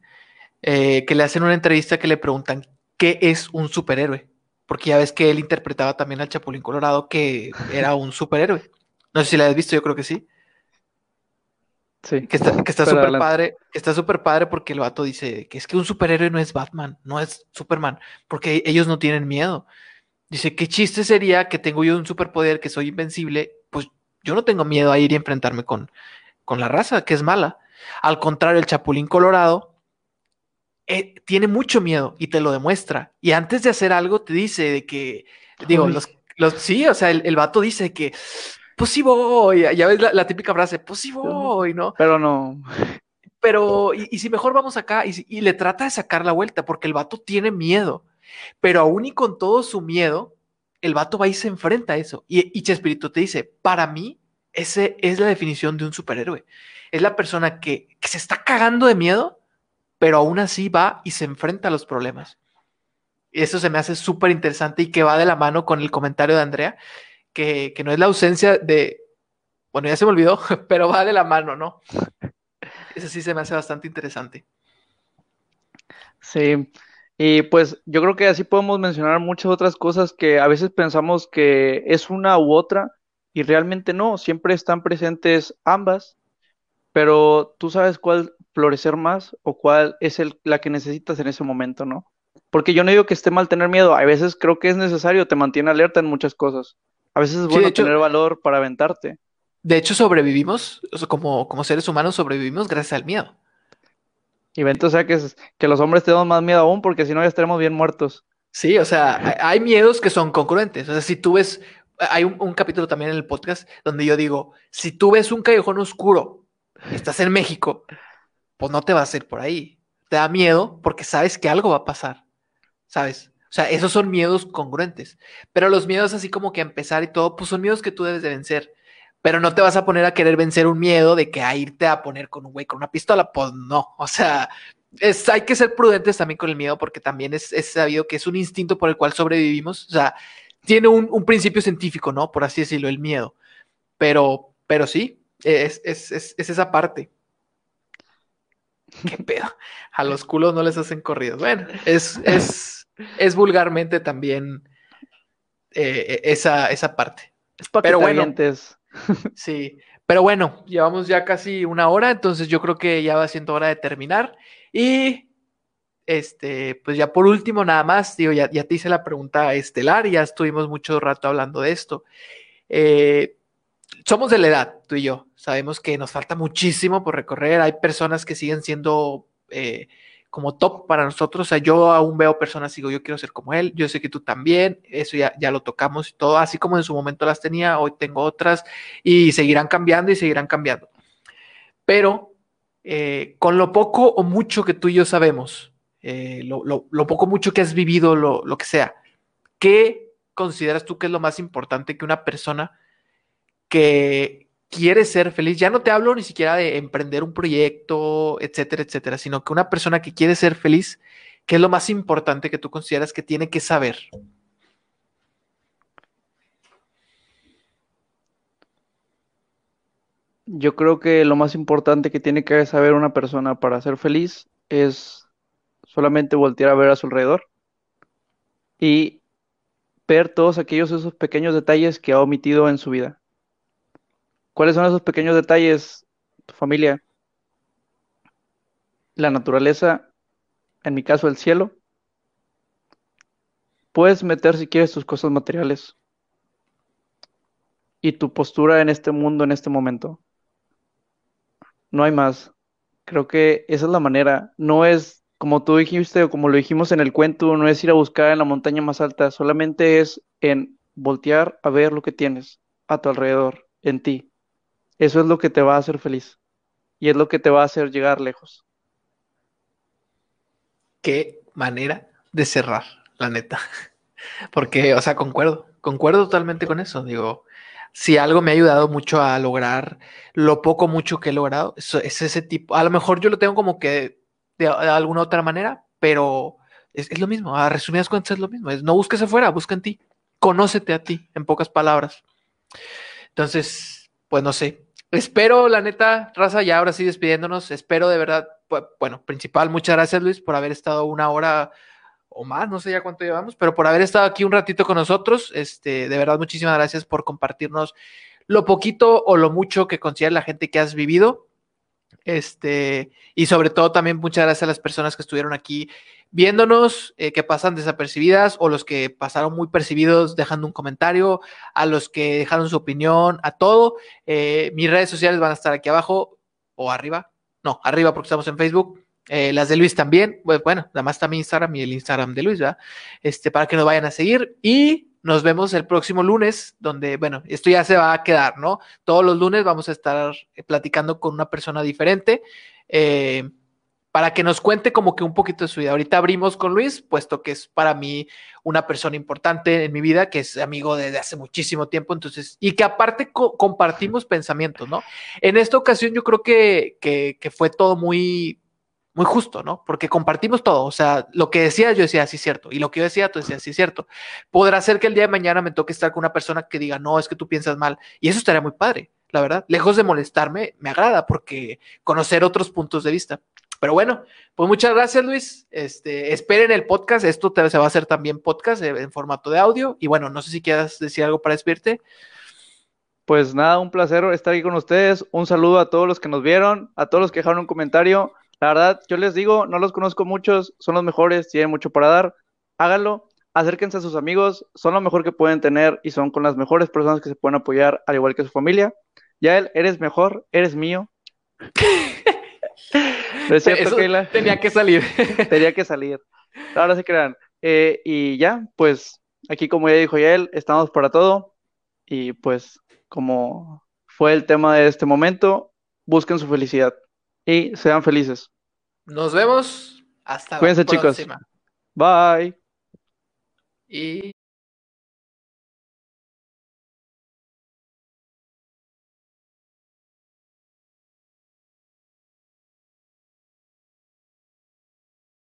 [0.61, 2.65] eh, que le hacen una entrevista que le preguntan,
[2.97, 4.27] ¿qué es un superhéroe?
[4.65, 8.71] Porque ya ves que él interpretaba también al Chapulín Colorado, que era un superhéroe.
[9.13, 10.27] No sé si la has visto, yo creo que sí.
[12.03, 12.27] Sí.
[12.27, 15.57] Que está, que está súper padre, que está súper padre porque el vato dice que
[15.57, 19.65] es que un superhéroe no es Batman, no es Superman, porque ellos no tienen miedo.
[20.29, 23.53] Dice, ¿qué chiste sería que tengo yo un superpoder, que soy invencible?
[23.69, 23.87] Pues
[24.25, 25.89] yo no tengo miedo a ir y enfrentarme con,
[26.43, 27.59] con la raza, que es mala.
[28.01, 29.75] Al contrario, el Chapulín Colorado
[30.87, 33.13] eh, tiene mucho miedo y te lo demuestra.
[33.21, 35.25] Y antes de hacer algo te dice de que,
[35.67, 38.13] digo, los, los, sí, o sea, el, el vato dice que
[38.75, 41.93] pues sí voy, ya ves la, típica frase, pues sí voy, ¿no?
[41.97, 42.61] Pero no.
[43.39, 46.87] Pero, y, si mejor vamos acá, y, y, le trata de sacar la vuelta, porque
[46.87, 48.03] el vato tiene miedo,
[48.59, 50.34] pero aún y con todo su miedo,
[50.85, 52.25] el vato va y se enfrenta a eso.
[52.27, 54.19] Y, y Chespirito te dice, para mí,
[54.53, 56.45] ese es la definición de un superhéroe.
[56.91, 59.39] Es la persona que, que se está cagando de miedo,
[59.97, 62.37] pero aún así va y se enfrenta a los problemas.
[63.31, 65.91] Y eso se me hace súper interesante y que va de la mano con el
[65.91, 66.77] comentario de Andrea,
[67.33, 69.01] que, no es la ausencia de,
[69.73, 71.81] bueno, ya se me olvidó, pero va de la mano, ¿no?
[72.95, 74.45] Eso sí se me hace bastante interesante.
[76.21, 76.71] Sí,
[77.17, 81.27] y pues yo creo que así podemos mencionar muchas otras cosas que a veces pensamos
[81.31, 82.91] que es una u otra
[83.33, 86.17] y realmente no, siempre están presentes ambas,
[86.91, 91.43] pero tú sabes cuál florecer más o cuál es el, la que necesitas en ese
[91.43, 92.05] momento, ¿no?
[92.49, 95.27] Porque yo no digo que esté mal tener miedo, a veces creo que es necesario,
[95.27, 96.77] te mantiene alerta en muchas cosas.
[97.13, 99.19] A veces es bueno tener valor para aventarte.
[99.63, 103.35] De hecho, sobrevivimos, como, como seres humanos sobrevivimos gracias al miedo.
[104.55, 105.19] Y vente, o sea, que,
[105.57, 108.25] que los hombres tenemos más miedo aún, porque si no ya estaremos bien muertos.
[108.51, 110.87] Sí, o sea, hay miedos que son concurrentes.
[110.87, 111.59] O sea, si tú ves,
[111.97, 115.77] hay un, capítulo también en el podcast donde yo digo, si tú ves un callejón
[115.77, 116.45] oscuro
[116.91, 117.83] estás en México,
[118.55, 119.77] pues no te vas a ir por ahí.
[120.09, 122.23] Te da miedo porque sabes que algo va a pasar,
[122.87, 123.31] ¿sabes?
[123.49, 125.17] O sea, esos son miedos congruentes.
[125.51, 128.21] Pero los miedos así como que empezar y todo, pues son miedos que tú debes
[128.21, 128.73] de vencer.
[129.25, 131.87] Pero no te vas a poner a querer vencer un miedo de que a irte
[131.87, 133.31] a poner con un güey con una pistola.
[133.31, 133.95] Pues no.
[133.97, 134.51] O sea,
[134.99, 138.27] es, hay que ser prudentes también con el miedo porque también es, sabido que es
[138.27, 139.87] un instinto por el cual sobrevivimos.
[139.87, 140.13] O sea,
[140.63, 142.31] tiene un, principio científico, ¿no?
[142.31, 143.33] Por así decirlo, el miedo.
[143.97, 147.09] Pero, pero sí, es, es, es esa parte.
[149.09, 149.47] ¿Qué pedo?
[149.91, 151.39] A los culos no les hacen corridos.
[151.39, 154.69] Bueno, es, es, es vulgarmente también
[155.71, 157.33] eh, esa, esa parte.
[157.57, 158.21] Es para pero bueno,
[159.35, 163.53] sí, pero bueno, llevamos ya casi una hora, entonces yo creo que ya va siendo
[163.53, 164.37] hora de terminar.
[164.71, 165.29] Y
[166.05, 170.07] este, pues ya por último, nada más, digo, ya, ya te hice la pregunta estelar,
[170.07, 172.03] ya estuvimos mucho rato hablando de esto.
[172.69, 173.37] Eh,
[174.05, 175.27] somos de la edad, tú y yo.
[175.35, 177.61] Sabemos que nos falta muchísimo por recorrer.
[177.61, 179.87] Hay personas que siguen siendo eh,
[180.29, 181.47] como top para nosotros.
[181.47, 184.09] O sea, yo aún veo personas digo, yo quiero ser como él, yo sé que
[184.09, 187.39] tú también, eso ya, ya lo tocamos y todo, así como en su momento las
[187.39, 188.63] tenía, hoy tengo otras
[189.03, 190.89] y seguirán cambiando y seguirán cambiando.
[191.85, 192.33] Pero
[192.83, 197.07] eh, con lo poco o mucho que tú y yo sabemos, eh, lo, lo, lo,
[197.07, 198.95] poco mucho que has vivido, lo, lo que sea,
[199.57, 202.79] ¿qué consideras tú que es lo más importante que una persona
[203.69, 208.83] que, quiere ser feliz, ya no te hablo ni siquiera de emprender un proyecto, etcétera,
[208.83, 210.99] etcétera, sino que una persona que quiere ser feliz,
[211.45, 213.97] ¿qué es lo más importante que tú consideras que tiene que saber?
[220.47, 224.47] Yo creo que lo más importante que tiene que saber una persona para ser feliz
[224.69, 225.27] es
[225.87, 227.47] solamente voltear a ver a su alrededor
[228.79, 229.21] y
[230.07, 233.21] ver todos aquellos esos pequeños detalles que ha omitido en su vida.
[234.55, 236.07] ¿Cuáles son esos pequeños detalles?
[236.45, 237.03] Tu familia,
[239.15, 240.09] la naturaleza,
[240.83, 241.73] en mi caso el cielo.
[243.91, 245.97] Puedes meter si quieres tus cosas materiales
[247.99, 250.21] y tu postura en este mundo en este momento.
[251.91, 252.53] No hay más.
[253.03, 254.53] Creo que esa es la manera.
[254.57, 257.89] No es como tú dijiste o como lo dijimos en el cuento, no es ir
[257.89, 262.13] a buscar en la montaña más alta, solamente es en voltear a ver lo que
[262.13, 264.31] tienes a tu alrededor en ti.
[264.97, 266.39] Eso es lo que te va a hacer feliz
[266.99, 268.65] y es lo que te va a hacer llegar lejos.
[271.01, 272.83] Qué manera de cerrar,
[273.17, 273.59] la neta.
[274.51, 277.03] Porque, o sea, concuerdo, concuerdo totalmente con eso.
[277.03, 277.43] Digo,
[277.93, 279.99] si algo me ha ayudado mucho a lograr
[280.33, 282.75] lo poco, mucho que he logrado, es, ese tipo.
[282.75, 284.19] A lo mejor yo lo tengo como que
[284.57, 286.57] de, alguna otra manera, pero
[286.93, 287.55] es, lo mismo.
[287.55, 288.69] A resumidas cuentas es lo mismo.
[288.69, 289.99] Es, no busques afuera, busca en ti.
[290.39, 292.23] Conócete a ti, en pocas palabras.
[293.29, 294.84] Entonces, pues no sé.
[295.15, 297.71] Espero, la neta, Raza, ya ahora sí despidiéndonos.
[297.71, 298.47] Espero de verdad,
[298.99, 301.71] bueno, principal, muchas gracias Luis por haber estado una hora
[302.29, 304.95] o más, no sé ya cuánto llevamos, pero por haber estado aquí un ratito con
[304.95, 305.51] nosotros.
[305.55, 307.95] Este, de verdad, muchísimas gracias por compartirnos
[308.47, 311.47] lo poquito o lo mucho que considera la gente que has vivido.
[312.23, 315.89] Este, y sobre todo también muchas gracias a las personas que estuvieron aquí
[316.31, 321.41] viéndonos, eh, que pasan desapercibidas o los que pasaron muy percibidos dejando un comentario,
[321.73, 323.95] a los que dejaron su opinión, a todo.
[324.25, 326.37] Eh, mis redes sociales van a estar aquí abajo
[326.75, 327.31] o arriba.
[327.63, 329.01] No, arriba porque estamos en Facebook.
[329.27, 332.43] Eh, las de Luis también, pues, bueno, nada más también Instagram y el Instagram de
[332.43, 332.77] Luis, ¿verdad?
[333.21, 337.41] Este, para que nos vayan a seguir y nos vemos el próximo lunes, donde, bueno,
[337.47, 338.79] esto ya se va a quedar, ¿no?
[339.03, 342.43] Todos los lunes vamos a estar eh, platicando con una persona diferente
[342.87, 343.49] eh,
[344.15, 345.91] para que nos cuente como que un poquito de su vida.
[345.91, 348.29] Ahorita abrimos con Luis, puesto que es para mí
[348.63, 352.71] una persona importante en mi vida, que es amigo desde hace muchísimo tiempo, entonces, y
[352.71, 355.03] que aparte compartimos pensamientos, ¿no?
[355.41, 356.95] En esta ocasión yo creo que,
[357.53, 358.61] fue todo muy
[359.13, 359.83] muy justo, ¿no?
[359.85, 363.01] Porque compartimos todo, o sea, lo que decía yo decía, sí, cierto, y lo que
[363.01, 364.07] yo decía, tú decías, sí, cierto.
[364.49, 366.99] Podrá ser que el día de mañana me toque estar con una persona que diga,
[366.99, 369.65] no, es que tú piensas mal, y eso estaría muy padre, la verdad.
[369.67, 373.41] Lejos de molestarme, me agrada porque conocer otros puntos de vista.
[373.85, 374.23] Pero bueno,
[374.55, 375.67] pues muchas gracias, Luis.
[375.69, 379.59] Este, esperen el podcast, esto te, se va a hacer también podcast en formato de
[379.59, 382.01] audio, y bueno, no sé si quieras decir algo para despedirte.
[383.25, 385.23] Pues nada, un placer estar aquí con ustedes.
[385.29, 388.33] Un saludo a todos los que nos vieron, a todos los que dejaron un comentario.
[388.59, 392.07] La verdad, yo les digo, no los conozco muchos, son los mejores, tienen mucho para
[392.07, 392.35] dar.
[392.79, 396.57] Háganlo, acérquense a sus amigos, son lo mejor que pueden tener y son con las
[396.57, 398.95] mejores personas que se pueden apoyar, al igual que su familia.
[399.39, 401.07] Ya él, eres mejor, eres mío.
[402.93, 403.95] es cierto,
[404.31, 405.03] Tenía que salir.
[405.49, 406.19] tenía que salir.
[406.75, 407.35] Ahora se crean.
[407.61, 411.55] Eh, y ya, pues aquí como ya dijo Yael, estamos para todo.
[412.05, 415.73] Y pues como fue el tema de este momento,
[416.05, 416.93] busquen su felicidad
[417.45, 418.49] y sean felices.
[419.05, 420.03] Nos vemos.
[420.23, 421.35] Hasta Cuídense, la próxima.
[421.35, 421.47] chicos.
[421.93, 422.57] Bye.
[423.87, 424.31] Y